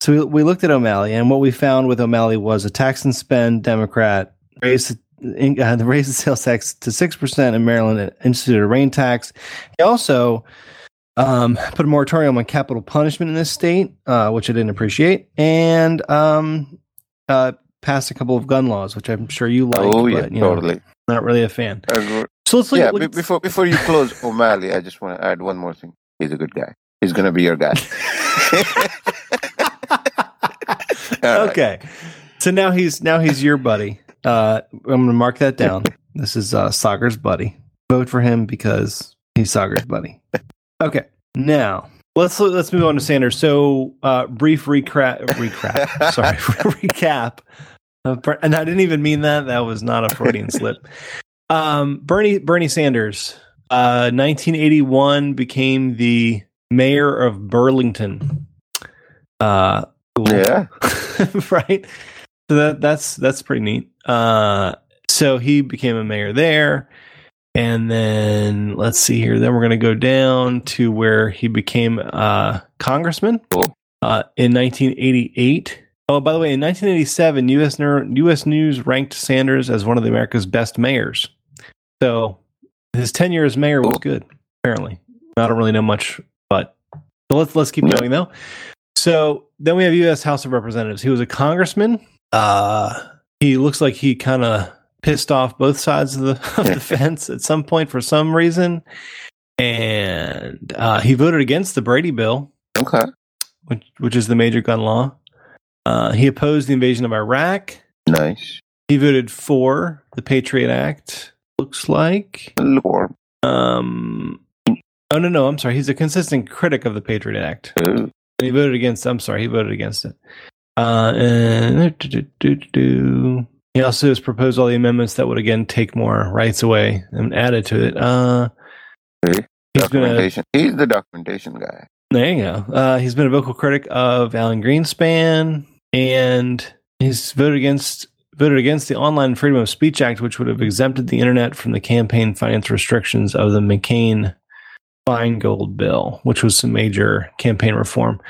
[0.00, 3.04] so we, we looked at O'Malley, and what we found with O'Malley was a tax
[3.04, 8.62] and spend Democrat raised uh, raised the sales tax to 6% in Maryland and instituted
[8.62, 9.32] a rain tax.
[9.76, 10.44] He also
[11.16, 15.28] um, put a moratorium on capital punishment in this state, uh, which I didn't appreciate,
[15.36, 16.78] and um,
[17.28, 19.82] uh, passed a couple of gun laws, which I'm sure you like.
[19.82, 20.74] Oh, yeah, but, totally.
[20.76, 21.82] Know, not really a fan.
[22.46, 25.42] So let's look yeah, at, before, before you close O'Malley, I just want to add
[25.42, 25.92] one more thing.
[26.18, 26.74] He's a good guy.
[27.00, 27.74] He's going to be your guy.
[31.24, 31.78] okay.
[31.80, 31.90] Right.
[32.38, 34.00] So now he's now he's your buddy.
[34.24, 35.84] Uh, I'm going to mark that down.
[36.14, 37.56] this is uh, Sagar's buddy.
[37.90, 40.20] Vote for him because he's Sagar's buddy.
[40.80, 43.38] Okay, now let's let's move on to Sanders.
[43.38, 45.26] So, uh, brief recap.
[45.26, 46.12] Recap.
[46.12, 47.38] sorry, recap.
[48.42, 49.46] And I didn't even mean that.
[49.46, 50.86] That was not a Freudian slip.
[51.50, 53.34] Um, Bernie Bernie Sanders,
[53.70, 58.46] uh, 1981, became the mayor of Burlington.
[59.40, 59.86] Uh,
[60.26, 60.66] yeah,
[61.50, 61.86] right.
[62.50, 63.90] So that that's that's pretty neat.
[64.04, 64.74] Uh,
[65.08, 66.88] so he became a mayor there.
[67.54, 69.38] And then let's see here.
[69.38, 73.40] Then we're going to go down to where he became a congressman
[74.02, 75.82] uh, in 1988.
[76.10, 77.78] Oh, by the way, in 1987, U.S.
[77.78, 78.46] U.S.
[78.46, 81.28] News ranked Sanders as one of America's best mayors.
[82.02, 82.38] So
[82.94, 84.24] his tenure as mayor was good.
[84.62, 84.98] Apparently,
[85.36, 88.30] I don't really know much, but so let's let's keep going though.
[88.96, 90.22] So then we have U.S.
[90.22, 91.02] House of Representatives.
[91.02, 92.04] He was a congressman.
[92.32, 93.08] Uh,
[93.40, 97.30] he looks like he kind of pissed off both sides of the, of the fence
[97.30, 98.82] at some point for some reason,
[99.58, 102.50] and uh, he voted against the Brady bill.
[102.78, 103.04] Okay,
[103.66, 105.14] which which is the major gun law.
[105.86, 107.76] Uh, he opposed the invasion of Iraq.
[108.08, 108.60] Nice.
[108.88, 111.32] He voted for the Patriot Act.
[111.58, 112.54] Looks like.
[112.58, 113.14] Lord.
[113.42, 114.44] Um.
[115.10, 115.46] Oh no no!
[115.46, 115.74] I'm sorry.
[115.74, 117.72] He's a consistent critic of the Patriot Act.
[117.76, 119.06] And he voted against.
[119.06, 119.42] I'm sorry.
[119.42, 120.14] He voted against it.
[120.78, 125.66] Uh, and do, do, do, he also has proposed all the amendments that would again
[125.66, 127.96] take more rights away and added to it.
[127.96, 128.48] Uh,
[129.26, 131.88] he's been a, he's the documentation guy.
[132.10, 132.64] There you go.
[132.72, 138.88] Uh, he's been a vocal critic of Alan Greenspan, and he's voted against voted against
[138.88, 142.34] the Online Freedom of Speech Act, which would have exempted the internet from the campaign
[142.34, 144.34] finance restrictions of the McCain
[145.08, 148.20] Feingold bill, which was some major campaign reform.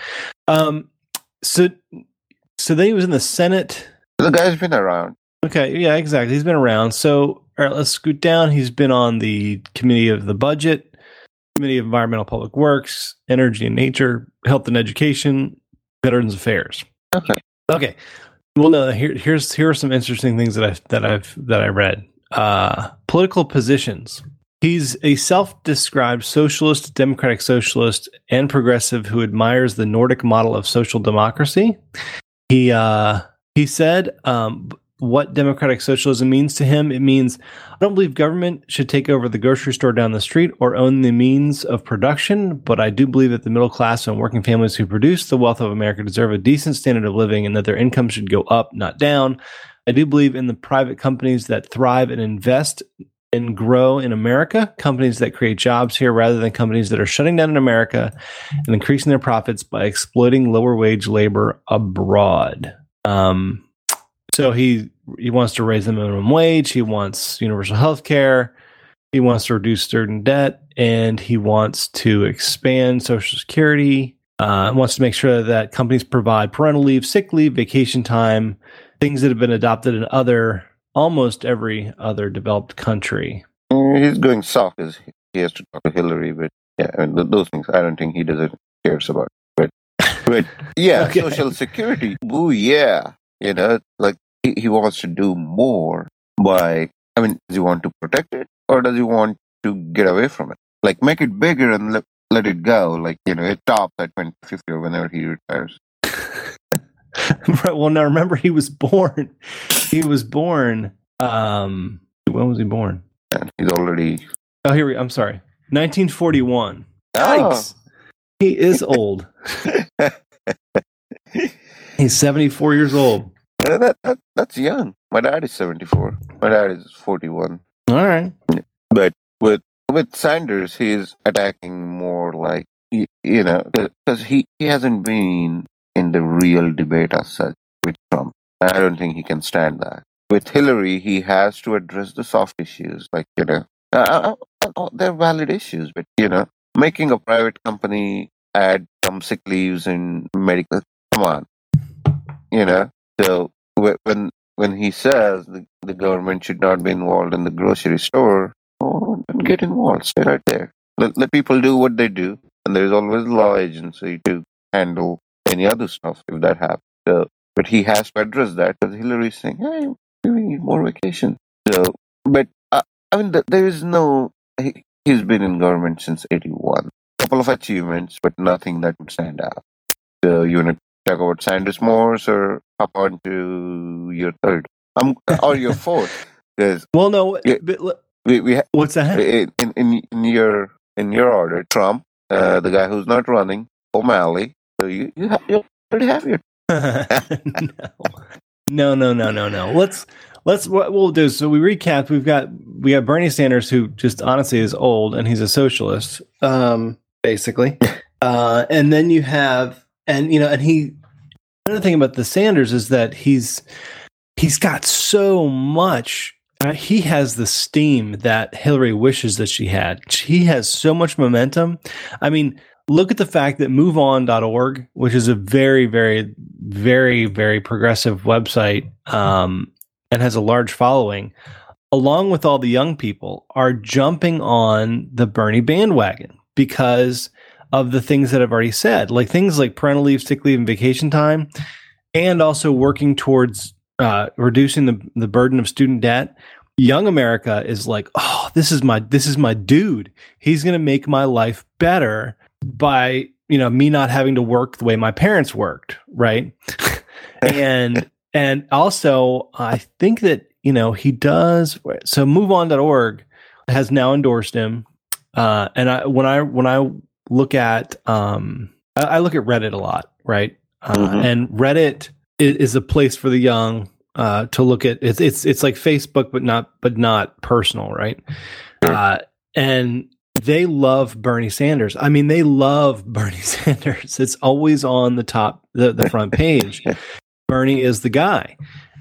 [0.48, 0.88] Um,
[1.42, 1.68] so
[2.58, 3.88] so then he was in the Senate.
[4.18, 5.14] The guy's been around.
[5.44, 6.34] Okay, yeah, exactly.
[6.34, 6.92] He's been around.
[6.92, 8.50] So, all right, let's scoot down.
[8.50, 10.96] He's been on the Committee of the Budget,
[11.58, 15.60] Committee of Environmental Public Works, Energy and Nature, Health and Education,
[16.04, 16.84] Veterans Affairs.
[17.12, 17.34] Okay.
[17.68, 17.96] Okay.
[18.54, 18.92] Well, no.
[18.92, 22.04] Here, here's here are some interesting things that I that I've that I read.
[22.30, 24.22] Uh, political positions.
[24.60, 31.00] He's a self-described socialist, democratic socialist, and progressive who admires the Nordic model of social
[31.00, 31.76] democracy.
[32.48, 33.20] He uh,
[33.56, 37.38] he said um, what democratic socialism means to him, it means
[37.72, 41.02] I don't believe government should take over the grocery store down the street or own
[41.02, 44.74] the means of production, but I do believe that the middle class and working families
[44.74, 47.76] who produce the wealth of America deserve a decent standard of living and that their
[47.76, 49.40] income should go up, not down.
[49.86, 52.82] I do believe in the private companies that thrive and invest
[53.32, 57.36] and grow in America, companies that create jobs here rather than companies that are shutting
[57.36, 58.12] down in America
[58.66, 62.74] and increasing their profits by exploiting lower wage labor abroad.
[63.04, 63.67] Um,
[64.32, 66.72] so he he wants to raise the minimum wage.
[66.72, 68.54] He wants universal health care.
[69.12, 74.16] He wants to reduce student debt, and he wants to expand Social Security.
[74.38, 78.56] Uh, wants to make sure that companies provide parental leave, sick leave, vacation time,
[79.00, 80.64] things that have been adopted in other
[80.94, 83.44] almost every other developed country.
[83.72, 84.98] Mm, He's going soft because
[85.32, 88.14] he has to talk to Hillary, but yeah, I mean, those things I don't think
[88.14, 88.54] he doesn't
[88.84, 89.26] cares about.
[89.56, 89.70] But,
[90.24, 90.44] but
[90.76, 91.20] yeah, Okay.
[91.20, 92.16] Social Security.
[92.30, 96.08] Oh yeah, you know, like he, he wants to do more
[96.42, 96.90] by.
[97.16, 100.28] I mean, does he want to protect it or does he want to get away
[100.28, 100.58] from it?
[100.82, 102.92] Like make it bigger and let let it go.
[102.92, 105.78] Like you know, it stops at 2050 or whenever he retires.
[107.64, 107.76] right.
[107.76, 109.34] Well, now remember he was born.
[109.88, 110.92] He was born.
[111.20, 113.02] Um, when was he born?
[113.32, 114.26] And he's already.
[114.64, 114.96] Oh, here we.
[114.96, 115.40] I'm sorry.
[115.70, 116.86] 1941.
[117.14, 117.20] Oh.
[117.20, 117.74] Yikes.
[118.38, 119.26] He is old.
[121.98, 123.32] He's 74 years old.
[123.66, 124.94] Yeah, that, that that's young.
[125.10, 126.16] My dad is 74.
[126.40, 127.60] My dad is 41.
[127.88, 128.32] All right.
[128.90, 135.04] But with with Sanders, he's attacking more like y- you know because he he hasn't
[135.04, 138.32] been in the real debate as such with Trump.
[138.60, 140.04] I don't think he can stand that.
[140.30, 144.88] With Hillary, he has to address the soft issues, like you know, uh, uh, uh,
[144.92, 146.46] they're valid issues, but you know,
[146.76, 150.82] making a private company add some sick leaves and medical.
[151.14, 151.46] Come on,
[152.50, 152.90] you know.
[153.20, 157.50] So wh- when when he says the, the government should not be involved in the
[157.50, 160.06] grocery store, oh, get involved.
[160.06, 160.72] Stay right there.
[160.98, 164.42] Let, let people do what they do, and there's always law agency to
[164.72, 166.82] handle any other stuff if that happens.
[167.06, 169.86] So, but he has to address that because Hillary's saying, "Hey,
[170.24, 171.36] we need more vacation."
[171.72, 171.84] So,
[172.24, 172.82] but uh,
[173.12, 174.30] I mean, th- there is no.
[174.60, 176.90] He, he's been in government since '81.
[177.20, 179.62] Couple of achievements, but nothing that would stand out.
[180.24, 180.78] So, you want to
[181.08, 186.26] talk about Sanders Morse or hop on to your third, um, or your fourth?
[186.92, 187.38] Well, no.
[187.62, 189.18] But we we ha- what's that?
[189.20, 194.54] in, in in your in your order, Trump, uh, the guy who's not running, O'Malley.
[194.80, 196.40] So you you, ha- you already have your
[198.68, 199.72] no, no, no, no, no.
[199.72, 200.04] Let's
[200.44, 201.28] let's what we'll do.
[201.30, 202.10] So we recap.
[202.10, 202.48] We've got
[202.80, 207.78] we got Bernie Sanders, who just honestly is old and he's a socialist, um, basically.
[208.20, 210.90] Uh, and then you have, and you know, and he.
[211.68, 213.60] Another thing about the Sanders is that he's
[214.36, 216.34] he's got so much.
[216.62, 220.00] Uh, he has the steam that Hillary wishes that she had.
[220.10, 221.78] He has so much momentum.
[222.22, 222.58] I mean,
[222.88, 228.90] look at the fact that moveon.org, which is a very, very, very, very progressive website
[229.04, 229.70] um,
[230.10, 231.34] and has a large following,
[231.92, 237.28] along with all the young people, are jumping on the Bernie bandwagon because
[237.72, 240.66] of the things that I've already said, like things like parental leave, sick leave, and
[240.66, 241.48] vacation time,
[242.14, 246.36] and also working towards uh, reducing the, the burden of student debt.
[246.76, 250.12] Young America is like, oh, this is my this is my dude.
[250.38, 254.84] He's gonna make my life better by you know me not having to work the
[254.84, 256.52] way my parents worked right
[257.42, 263.24] and and also i think that you know he does so moveon.org
[263.68, 264.86] has now endorsed him
[265.34, 266.90] uh and i when i when i
[267.28, 271.24] look at um i, I look at reddit a lot right uh, Mhm.
[271.24, 275.44] and reddit is, is a place for the young uh to look at it's it's
[275.44, 278.18] it's like facebook but not but not personal right
[278.82, 279.18] uh
[279.54, 280.08] and
[280.40, 281.96] they love Bernie Sanders.
[281.98, 284.20] I mean, they love Bernie Sanders.
[284.20, 286.84] It's always on the top, the, the front page.
[287.48, 288.56] Bernie is the guy,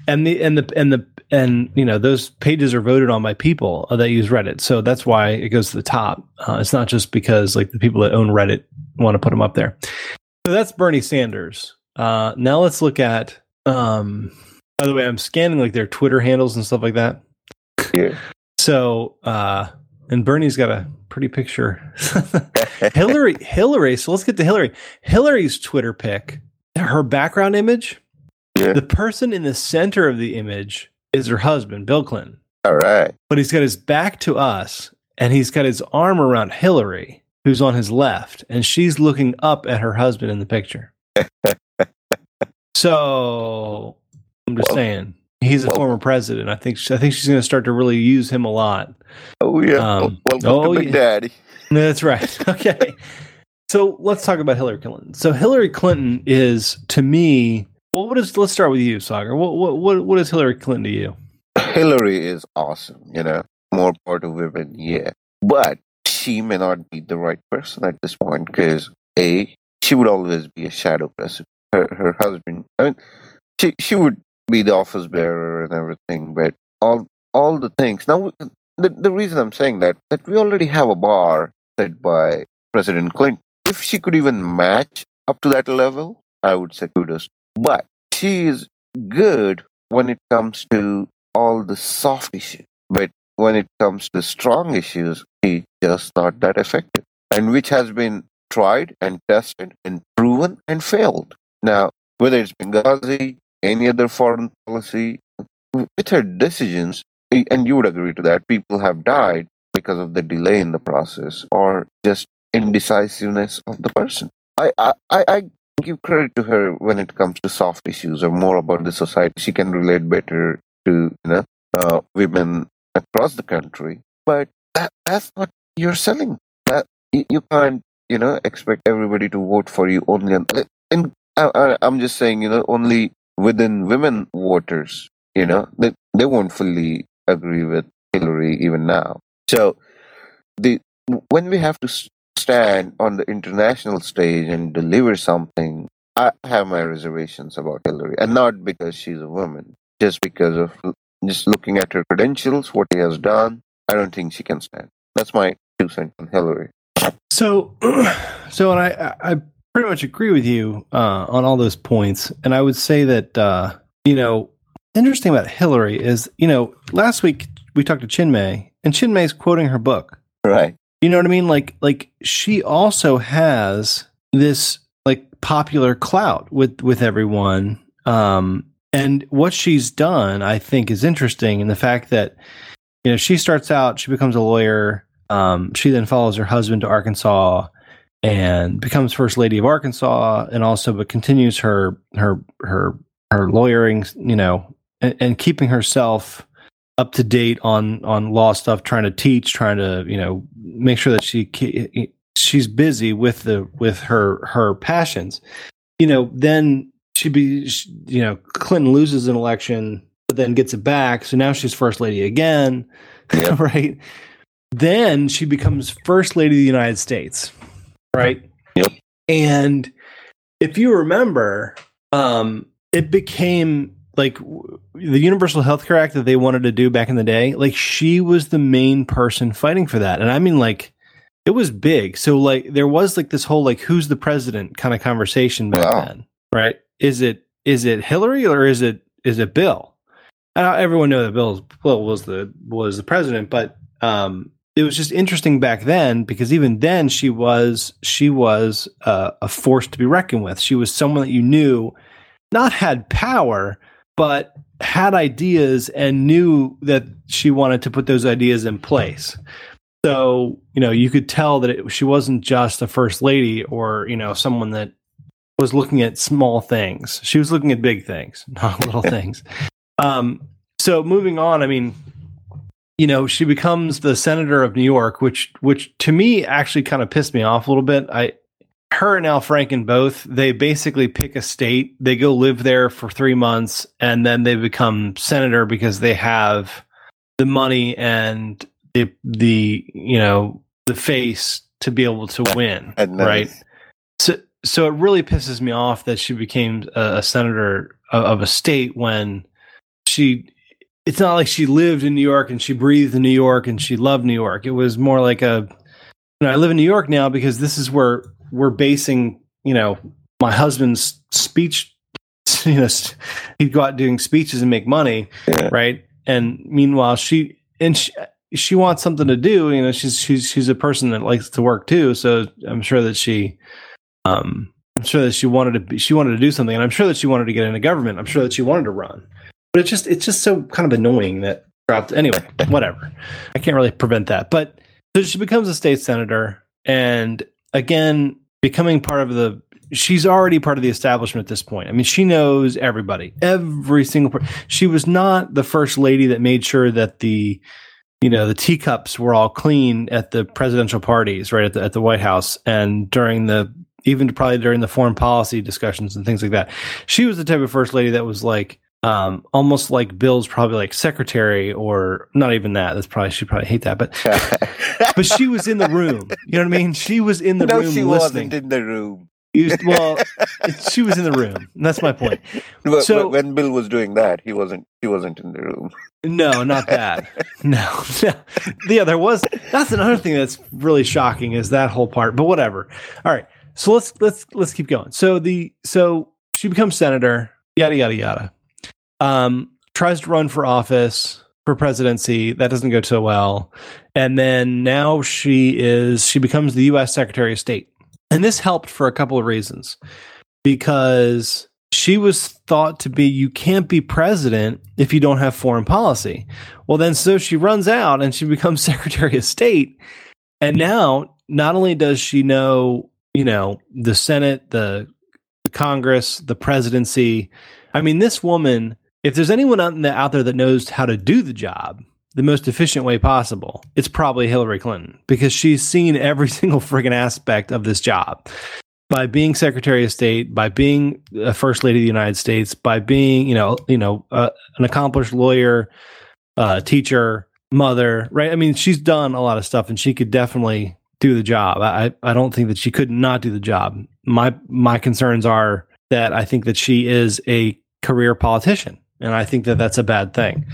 [0.08, 3.34] and the and the and the and you know those pages are voted on by
[3.34, 6.26] people that use Reddit, so that's why it goes to the top.
[6.46, 8.64] Uh, it's not just because like the people that own Reddit
[8.96, 9.76] want to put them up there.
[10.46, 11.76] So that's Bernie Sanders.
[11.96, 13.38] Uh, now let's look at.
[13.66, 14.32] Um,
[14.78, 17.22] by the way, I'm scanning like their Twitter handles and stuff like that.
[17.92, 18.16] Yeah.
[18.58, 19.68] So, uh,
[20.08, 21.94] and Bernie's got a pretty picture.
[22.94, 23.96] Hillary, Hillary.
[23.96, 24.72] So let's get to Hillary.
[25.02, 26.40] Hillary's Twitter pic,
[26.76, 28.00] her background image,
[28.56, 28.72] Yeah.
[28.72, 32.40] the person in the center of the image is her husband, Bill Clinton.
[32.64, 33.14] All right.
[33.28, 37.60] But he's got his back to us and he's got his arm around Hillary, who's
[37.60, 40.92] on his left, and she's looking up at her husband in the picture.
[42.74, 43.96] so
[44.46, 45.14] I'm just saying.
[45.40, 46.48] He's a former president.
[46.48, 48.92] I think I think she's going to start to really use him a lot.
[49.40, 49.76] Oh yeah.
[49.76, 50.92] Um, Welcome oh, to Big yeah.
[50.92, 51.32] Daddy.
[51.70, 52.38] No, That's right.
[52.48, 52.92] Okay.
[53.70, 55.14] so let's talk about Hillary Clinton.
[55.14, 57.66] So Hillary Clinton is to me.
[57.98, 58.36] Well, what is?
[58.36, 59.34] Let's start with you, Sagar.
[59.34, 61.16] What what what is Hillary Clinton to you?
[61.58, 63.42] Hillary is awesome, you know,
[63.74, 65.10] more part of women, yeah.
[65.42, 68.88] But she may not be the right person at this point because
[69.18, 71.48] A, she would always be a shadow president.
[71.72, 72.94] Her her husband I mean
[73.60, 78.30] she she would be the office bearer and everything, but all all the things now
[78.76, 83.14] the, the reason I'm saying that that we already have a bar set by President
[83.14, 83.42] Clinton.
[83.66, 87.28] If she could even match up to that level, I would say kudos.
[87.62, 88.68] But she is
[89.08, 92.66] good when it comes to all the soft issues.
[92.88, 97.04] But when it comes to strong issues, she's just not that effective.
[97.30, 101.34] And which has been tried and tested and proven and failed.
[101.62, 105.20] Now, whether it's Benghazi, any other foreign policy,
[105.74, 107.02] with her decisions,
[107.32, 110.72] eh, and you would agree to that, people have died because of the delay in
[110.72, 114.30] the process or just indecisiveness of the person.
[114.56, 115.42] I, I, I I
[115.82, 119.34] give credit to her when it comes to soft issues or more about the society.
[119.38, 124.00] She can relate better to you know uh, women across the country.
[124.26, 126.38] But that that's what you're selling.
[126.66, 130.34] That you, you can't you know expect everybody to vote for you only.
[130.34, 130.46] On,
[130.90, 135.08] and I, I, I'm just saying you know only within women voters.
[135.34, 139.20] You know they they won't fully agree with Hillary even now.
[139.48, 139.76] So
[140.56, 140.80] the
[141.30, 141.88] when we have to
[142.48, 145.86] stand on the international stage and deliver something,
[146.16, 150.72] I have my reservations about Hillary, and not because she's a woman, just because of
[151.26, 153.60] just looking at her credentials, what she has done.
[153.86, 154.88] I don't think she can stand.
[155.14, 156.70] That's my two cents on Hillary.
[157.30, 157.76] So,
[158.50, 159.36] so, and I, I
[159.74, 162.32] pretty much agree with you uh, on all those points.
[162.44, 163.76] And I would say that uh,
[164.06, 164.48] you know,
[164.94, 167.46] interesting about Hillary is you know, last week
[167.76, 170.18] we talked to Chinmay, and Chinmay's quoting her book.
[170.44, 170.76] Right.
[171.00, 171.48] You know what I mean?
[171.48, 177.80] Like, like she also has this like popular clout with with everyone.
[178.04, 181.60] Um, and what she's done, I think, is interesting.
[181.60, 182.36] And the fact that
[183.04, 185.04] you know she starts out, she becomes a lawyer.
[185.30, 187.68] Um, she then follows her husband to Arkansas
[188.22, 192.98] and becomes first lady of Arkansas, and also but continues her her her
[193.30, 194.04] her lawyering.
[194.16, 196.47] You know, and, and keeping herself
[196.98, 200.98] up to date on on law stuff, trying to teach, trying to you know make
[200.98, 201.48] sure that she
[202.36, 205.40] she's busy with the with her her passions.
[205.98, 207.70] You know, then she be
[208.06, 212.00] you know Clinton loses an election, but then gets it back, so now she's first
[212.00, 212.84] lady again,
[213.58, 213.96] right?
[214.72, 217.52] Then she becomes first lady of the United States,
[218.14, 218.42] right?
[218.74, 218.92] Yep.
[219.28, 219.90] And
[220.60, 221.74] if you remember,
[222.12, 227.08] um, it became like w- the Universal Healthcare Act that they wanted to do back
[227.08, 227.54] in the day.
[227.54, 230.92] Like she was the main person fighting for that, and I mean, like
[231.46, 232.18] it was big.
[232.18, 235.84] So like there was like this whole like who's the president kind of conversation back
[235.84, 236.04] Wow.
[236.04, 236.76] then, right?
[236.98, 239.94] Is it is it Hillary or is it is it Bill?
[240.56, 244.96] And everyone knew that Bill Bill was the was the president, but um, it was
[244.96, 249.98] just interesting back then because even then she was she was uh, a force to
[249.98, 250.58] be reckoned with.
[250.58, 251.92] She was someone that you knew
[252.52, 253.78] not had power,
[254.18, 259.38] but had ideas and knew that she wanted to put those ideas in place.
[260.04, 264.06] So you know you could tell that it, she wasn't just a first lady or
[264.08, 264.92] you know someone that
[265.58, 267.20] was looking at small things.
[267.22, 269.42] She was looking at big things, not little things.
[269.98, 270.48] Um,
[270.78, 271.94] so moving on, I mean,
[272.96, 277.02] you know, she becomes the senator of New York, which which to me actually kind
[277.02, 278.08] of pissed me off a little bit.
[278.12, 278.32] I
[278.92, 283.10] her and Al Franken both, they basically pick a state, they go live there for
[283.10, 286.84] three months, and then they become senator because they have
[287.36, 293.18] the money and the the you know the face to be able to win, And
[293.18, 293.50] right?
[294.18, 298.42] So so it really pisses me off that she became a, a senator of, of
[298.42, 299.46] a state when
[300.06, 300.50] she
[301.06, 303.80] it's not like she lived in New York and she breathed in New York and
[303.80, 304.66] she loved New York.
[304.66, 305.68] It was more like a
[306.40, 309.74] you know, I live in New York now because this is where we're basing, you
[309.74, 309.98] know,
[310.40, 311.94] my husband's speech
[312.64, 312.88] you know,
[313.58, 315.68] he'd go out doing speeches and make money, Yeah.
[315.70, 316.04] right?
[316.26, 318.10] And meanwhile, she and she,
[318.54, 319.70] she wants something to do.
[319.70, 322.14] You know, she's she's she's a person that likes to work too.
[322.14, 323.58] So I'm sure that she,
[324.24, 326.90] um, I'm sure that she wanted to be, she wanted to do something, and I'm
[326.90, 328.18] sure that she wanted to get into government.
[328.18, 329.26] I'm sure that she wanted to run,
[329.72, 331.64] but it's just it's just so kind of annoying that.
[332.14, 332.38] Anyway,
[332.68, 333.10] whatever.
[333.54, 334.78] I can't really prevent that, but
[335.16, 337.42] so she becomes a state senator, and
[337.72, 339.62] again, becoming part of the
[339.92, 341.88] she's already part of the establishment at this point.
[341.88, 344.48] I mean, she knows everybody, every single person.
[344.66, 347.60] She was not the first lady that made sure that the,
[348.20, 351.92] you know, the teacups were all clean at the presidential parties, right at the at
[351.92, 353.72] the White House, and during the
[354.04, 356.70] even probably during the foreign policy discussions and things like that.
[357.06, 360.76] She was the type of first lady that was like um, almost like Bill's probably
[360.76, 362.94] like secretary or not even that.
[362.94, 364.12] That's probably she probably hate that, but
[365.16, 366.28] but she was in the room.
[366.46, 366.92] You know what I mean?
[366.92, 368.48] She was in the no, room she listening.
[368.48, 369.28] wasn't in the room.
[369.54, 370.18] You- well,
[370.90, 371.56] she was in the room.
[371.74, 372.40] And that's my point.
[372.84, 374.86] But- So- but when Bill was doing that, he wasn't.
[375.00, 375.90] He wasn't in the room.
[376.24, 377.28] No, not that.
[377.64, 378.32] No, no.
[378.88, 379.42] Yeah, there was.
[379.72, 382.36] That's another thing that's really shocking is that whole part.
[382.36, 382.88] But whatever.
[383.24, 383.46] All right.
[383.74, 385.12] So let's let's let's keep going.
[385.12, 387.50] So the so she becomes senator.
[387.76, 388.52] Yada yada yada.
[389.20, 392.52] Um, tries to run for office for presidency.
[392.52, 393.72] That doesn't go so well.
[394.14, 397.12] And then now she is she becomes the U.S.
[397.12, 397.90] Secretary of State.
[398.30, 399.96] And this helped for a couple of reasons
[400.62, 405.84] because she was thought to be you can't be president if you don't have foreign
[405.84, 406.46] policy.
[406.86, 409.98] Well, then so she runs out and she becomes Secretary of State.
[410.60, 415.06] And now not only does she know, you know, the Senate, the,
[415.64, 417.50] the Congress, the presidency.
[417.94, 421.16] I mean, this woman, if there's anyone out, the, out there that knows how to
[421.16, 422.02] do the job
[422.34, 427.12] the most efficient way possible, it's probably Hillary Clinton because she's seen every single friggin'
[427.12, 428.48] aspect of this job
[429.08, 433.00] by being Secretary of State, by being a First Lady of the United States, by
[433.00, 435.88] being you know you know uh, an accomplished lawyer,
[436.56, 438.52] uh, teacher, mother, right?
[438.52, 441.78] I mean, she's done a lot of stuff, and she could definitely do the job.
[441.78, 444.04] I I don't think that she could not do the job.
[444.26, 449.44] My my concerns are that I think that she is a career politician, and I
[449.44, 450.66] think that that's a bad thing.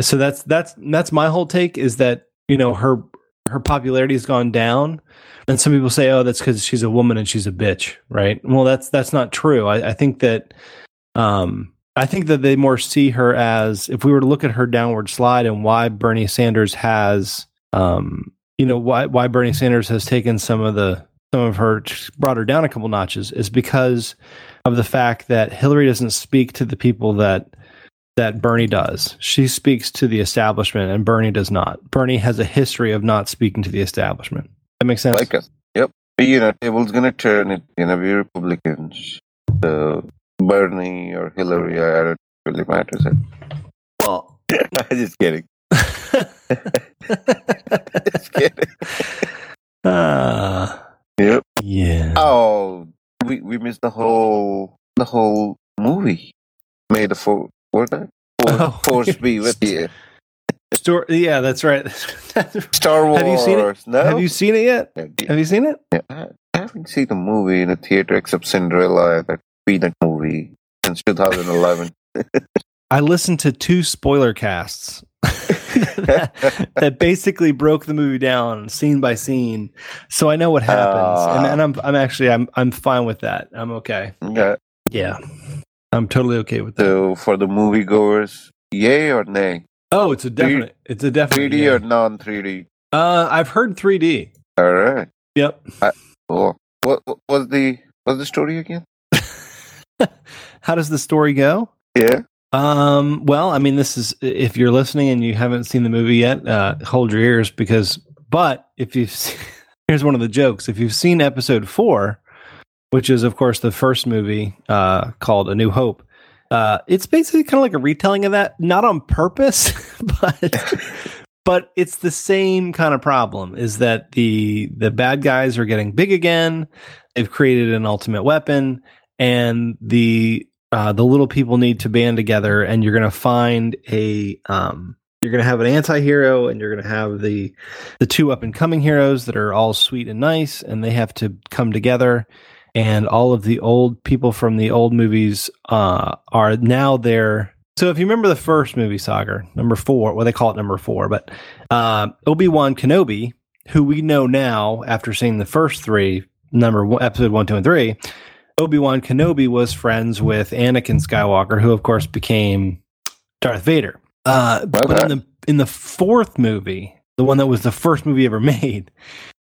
[0.00, 3.02] So that's that's that's my whole take is that you know her
[3.48, 5.00] her popularity has gone down
[5.46, 8.40] and some people say, "Oh, that's because she's a woman and she's a bitch," right?
[8.44, 9.66] Well, that's that's not true.
[9.66, 10.54] I, I think that,
[11.14, 14.52] um, I think that they more see her as if we were to look at
[14.52, 19.88] her downward slide and why Bernie Sanders has, um, you know, why why Bernie Sanders
[19.88, 21.82] has taken some of the some of her
[22.18, 24.14] brought her down a couple notches is because
[24.64, 27.54] of the fact that Hillary doesn't speak to the people that
[28.16, 29.16] that Bernie does.
[29.18, 31.82] She speaks to the establishment, and Bernie does not.
[31.90, 34.50] Bernie has a history of not speaking to the establishment.
[34.80, 35.18] That makes sense.
[35.18, 35.50] Like us.
[35.74, 35.90] Yep.
[36.20, 37.50] You know, table's gonna turn.
[37.50, 39.18] It you know, we Republicans.
[39.62, 40.08] So
[40.38, 43.04] Bernie or Hillary, I don't really matters.
[44.00, 45.44] well, I'm just kidding.
[48.12, 48.68] Just kidding.
[49.84, 50.78] uh,
[51.18, 51.42] Yep.
[51.62, 52.14] yeah.
[52.16, 52.88] Oh,
[53.24, 56.30] we we missed the whole the whole movie.
[56.90, 57.50] May the four
[58.84, 59.20] force, Oh.
[59.20, 59.88] be with you.
[60.74, 61.88] Story, yeah, that's right.
[62.72, 63.22] Star Wars.
[63.22, 63.86] Have you seen it?
[63.86, 64.04] No.
[64.04, 64.92] Have you seen it yet?
[64.96, 65.76] Yeah, Have you seen it?
[65.92, 66.00] yeah,
[66.52, 70.50] I haven't seen the movie in a theater except Cinderella, that Peanut movie
[70.84, 71.90] since 2011.
[72.90, 79.14] I listened to two spoiler casts that, that basically broke the movie down scene by
[79.14, 79.70] scene,
[80.10, 81.52] so I know what happens, and, Ah.
[81.52, 83.48] and I'm I'm actually I'm I'm fine with that.
[83.54, 84.12] I'm okay.
[84.32, 84.56] yeah.
[84.90, 85.16] Yeah,
[85.94, 86.82] I'm totally okay with that.
[86.82, 89.64] So for the moviegoers, yay or nay?
[89.92, 90.76] Oh, it's a definite.
[90.84, 91.52] It's a definite.
[91.52, 91.70] 3D yeah.
[91.70, 92.66] or non 3D?
[92.92, 94.32] Uh, I've heard 3D.
[94.58, 95.08] All right.
[95.36, 95.66] Yep.
[96.28, 96.56] Cool.
[96.82, 98.84] What, what was the what's the story again?
[100.60, 101.70] How does the story go?
[101.96, 102.22] Yeah.
[102.52, 106.16] Um, well, I mean, this is if you're listening and you haven't seen the movie
[106.16, 107.98] yet, uh, hold your ears because.
[108.30, 109.36] But if you've se-
[109.88, 112.20] here's one of the jokes: if you've seen episode four,
[112.94, 116.04] which is of course the first movie uh, called A New Hope,
[116.52, 119.72] uh, it's basically kind of like a retelling of that, not on purpose,
[120.20, 120.54] but
[121.44, 123.56] but it's the same kind of problem.
[123.56, 126.68] Is that the the bad guys are getting big again?
[127.16, 128.80] They've created an ultimate weapon,
[129.18, 133.76] and the uh, the little people need to band together, and you're going to find
[133.90, 137.52] a um, you're going to have an anti-hero, and you're going to have the
[137.98, 141.12] the two up and coming heroes that are all sweet and nice, and they have
[141.14, 142.28] to come together.
[142.74, 147.54] And all of the old people from the old movies uh, are now there.
[147.76, 150.76] So if you remember the first movie saga, number four, well they call it number
[150.76, 151.30] four, but
[151.70, 153.32] uh, Obi Wan Kenobi,
[153.68, 157.64] who we know now after seeing the first three, number one, episode one, two, and
[157.64, 157.96] three,
[158.58, 162.80] Obi Wan Kenobi was friends with Anakin Skywalker, who of course became
[163.40, 164.00] Darth Vader.
[164.24, 168.26] Uh, but in the in the fourth movie, the one that was the first movie
[168.26, 168.90] ever made,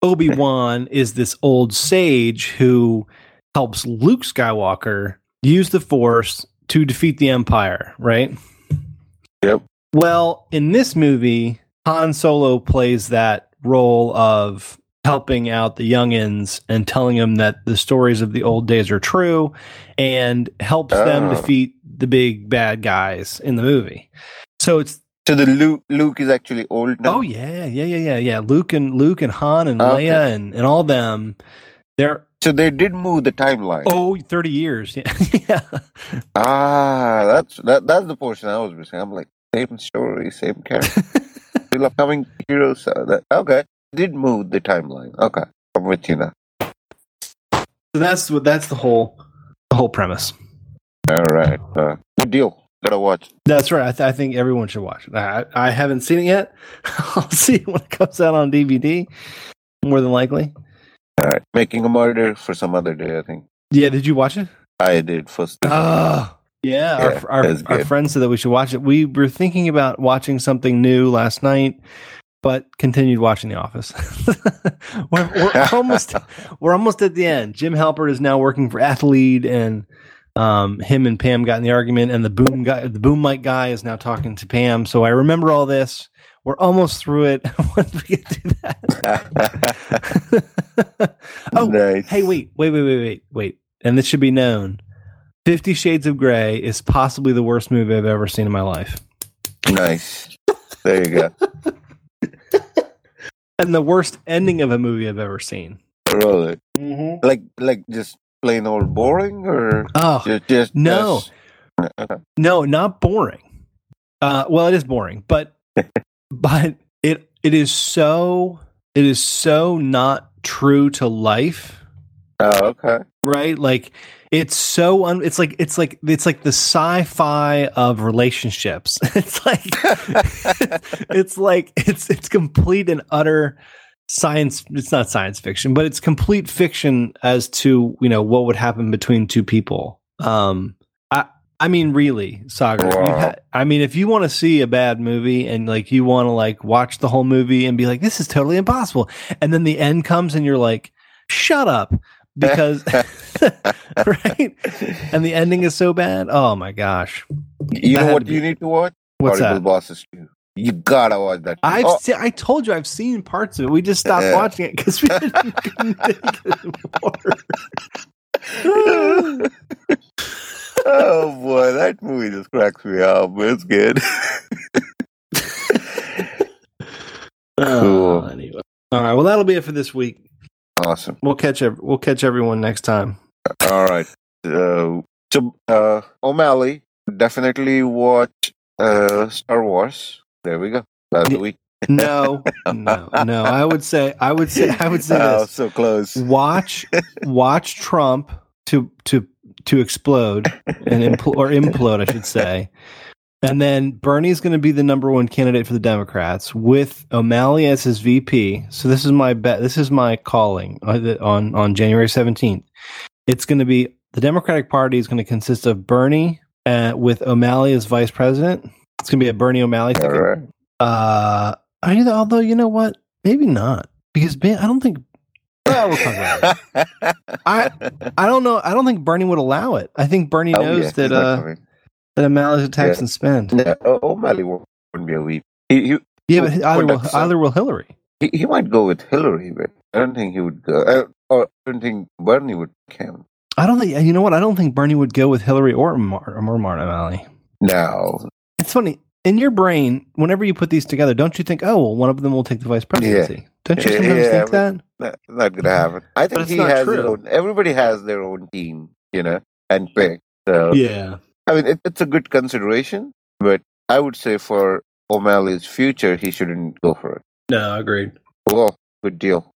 [0.05, 3.07] Obi Wan is this old sage who
[3.55, 7.93] helps Luke Skywalker use the Force to defeat the Empire.
[7.97, 8.37] Right?
[9.43, 9.63] Yep.
[9.93, 16.87] Well, in this movie, Han Solo plays that role of helping out the youngins and
[16.87, 19.53] telling them that the stories of the old days are true
[19.97, 21.29] and helps them Oh.
[21.35, 24.09] defeat the big bad guys in the movie.
[24.59, 27.15] So it's So the Luke Luke is actually old now.
[27.17, 28.39] oh yeah, yeah, yeah, yeah, yeah.
[28.39, 30.05] Luke and Luke and Han and Okay.
[30.05, 31.35] Leia and, and all them.
[31.97, 33.83] They're So they did move the timeline.
[33.87, 34.95] oh 30 years.
[34.95, 35.11] Yeah.
[35.49, 35.61] yeah.
[36.35, 37.87] Ah, that's that.
[37.87, 38.99] That's the portion I was missing.
[38.99, 41.01] I'm like, same story, same character,
[41.67, 42.85] still upcoming heroes.
[42.87, 43.63] Uh, that, okay,
[43.95, 45.17] did move the timeline.
[45.17, 46.33] Okay, I'm with you now.
[46.61, 49.17] So that's what that's the whole
[49.71, 50.33] the whole premise.
[51.09, 52.64] All right, uh, good deal.
[52.85, 53.31] Gotta watch.
[53.45, 53.87] That's right.
[53.87, 55.15] I, th- I think everyone should watch it.
[55.15, 56.53] I, I haven't seen it yet.
[57.15, 59.07] I'll see it when it comes out on DVD.
[59.83, 60.53] More than likely.
[61.19, 63.17] All right, making a murder for some other day.
[63.17, 63.89] I think Yeah.
[63.89, 64.47] Did you watch it?
[64.79, 65.57] I did first.
[65.63, 66.97] Oh, ah, yeah.
[66.99, 68.81] Yeah, our our, our friend said that we should watch it.
[68.81, 71.79] We were thinking about watching something new last night,
[72.43, 73.93] but continued watching The Office.
[75.11, 76.13] we're, we're almost
[76.59, 77.55] we're almost at the end.
[77.55, 79.85] Jim Halpert is now working for Athlead, and
[80.35, 83.41] um, him and Pam got in the argument, and the boom guy, the boom mic
[83.41, 84.85] guy, is now talking to Pam.
[84.85, 86.09] So I remember all this.
[86.43, 87.47] We're almost through it.
[87.73, 88.85] when we get to that.
[91.55, 92.07] oh, nice.
[92.07, 93.59] Hey, wait, wait, wait, wait, wait, wait.
[93.81, 94.79] And this should be known.
[95.45, 98.99] Fifty Shades of Grey is possibly the worst movie I've ever seen in my life.
[99.69, 100.35] Nice.
[100.83, 101.35] There you go.
[103.57, 105.79] And the worst ending of a movie I've ever seen.
[106.13, 106.59] Really,
[107.23, 111.19] like like just plain old boring, or Oh, just just No.
[111.19, 111.31] just-
[111.99, 112.21] Okay.
[112.37, 113.65] no, not boring.
[114.21, 115.57] Uh, well, it is boring, but
[116.31, 118.59] but it it is so
[118.95, 121.81] it is so not true to life.
[122.39, 122.97] Oh, okay.
[123.23, 123.91] right like
[124.29, 129.63] it's so un- it's like it's like it's like the sci-fi of relationships it's like
[131.11, 133.57] it's like it's it's complete and utter
[134.07, 138.55] science it's not science fiction but it's complete fiction as to you know what would
[138.55, 140.75] happen between two people um
[141.09, 141.25] i
[141.59, 143.19] i mean really Sagar Wow.
[143.19, 146.27] ha- i mean if you want to see a bad movie and like you want
[146.27, 149.09] to like watch the whole movie and be like this is totally impossible
[149.41, 150.91] and then the end comes and you're like
[151.27, 151.91] shut up
[152.37, 152.83] because
[154.05, 154.55] right
[155.11, 157.25] and the ending is so bad oh my gosh
[157.71, 158.93] You That know what you need to watch?
[159.17, 160.27] what's Horrible that Bosses 2.
[160.57, 161.59] You gotta watch that.
[161.63, 163.69] I've Oh, se- I told you I've seen parts of it.
[163.71, 164.35] We just stopped Yeah.
[164.35, 167.11] watching it because we didn't couldn't take it anymore.
[170.85, 173.31] oh boy, that movie just cracks me up.
[173.37, 173.99] It's good.
[177.57, 178.59] Oh, anyway.
[178.91, 179.13] All right.
[179.13, 180.17] Well, that'll be it for this week.
[180.85, 181.17] awesome.
[181.23, 183.15] We'll catch ev- we'll catch everyone next time.
[183.61, 184.05] All right.
[184.45, 185.01] Uh,
[185.31, 186.81] so, uh, O'Malley,
[187.15, 190.21] definitely watch uh, Star Wars.
[190.45, 190.83] There we go.
[191.11, 191.41] That's the Yeah.
[191.41, 191.55] week.
[191.89, 192.41] No,
[192.73, 193.43] no, no.
[193.43, 195.51] I would say I would say I would say Oh, this.
[195.51, 196.15] so close.
[196.15, 196.85] Watch
[197.23, 198.31] watch Trump
[198.67, 199.27] to to
[199.65, 202.69] to explode and impl- or implode, I should say.
[203.41, 207.67] And then Bernie's going to be the number one candidate for the Democrats with O'Malley
[207.67, 208.65] as his VP.
[208.69, 209.61] So this is my bet.
[209.61, 212.63] This is my calling uh, on on January seventeenth.
[213.27, 217.21] It's going to be the Democratic Party is going to consist of Bernie uh, with
[217.23, 218.67] O'Malley as vice president.
[219.05, 220.19] It's going to be a Bernie O'Malley All ticket.
[220.19, 220.39] right.
[220.79, 221.53] Uh,
[221.83, 224.97] I, although you know what, maybe not because Ben, I don't think.
[225.67, 227.15] Well, we'll talk about it.
[227.45, 227.69] I
[228.17, 228.59] I don't know.
[228.63, 229.91] I don't think Bernie would allow it.
[229.95, 231.53] I think Bernie Oh, knows yeah, that uh
[232.15, 233.01] that O'Malley's a tax Yeah.
[233.01, 233.53] and spend.
[233.53, 235.43] No, O'Malley wouldn't be a weep.
[235.69, 235.97] He, he,
[236.27, 237.95] Yeah, but either will, either will Hillary.
[238.19, 240.81] he, he might go with Hillary, but I don't think he would go.
[240.81, 243.25] Uh, or I don't think Bernie would him.
[243.55, 244.33] I don't think you know what.
[244.33, 247.23] I don't think Bernie would go with Hillary or Mar- or Martin O'Malley.
[247.61, 248.27] No.
[248.65, 250.07] It's funny in your brain.
[250.15, 252.61] Whenever you put these together, don't you think, oh, well, one of them will take
[252.61, 253.47] the vice presidency?
[253.63, 254.81] Don't you sometimes yeah, think but- that?
[254.97, 256.01] Not, not gonna happen.
[256.15, 256.95] I think he has true.
[256.95, 257.27] his own.
[257.27, 259.39] Everybody has their own team, you know,
[259.69, 260.21] and pick.
[260.47, 261.17] So Yeah.
[261.45, 266.31] I mean, it, it's a good consideration, but I would say for O'Malley's future, he
[266.31, 267.21] shouldn't go for it.
[267.51, 268.13] No, agreed.
[268.49, 269.51] Well, good deal.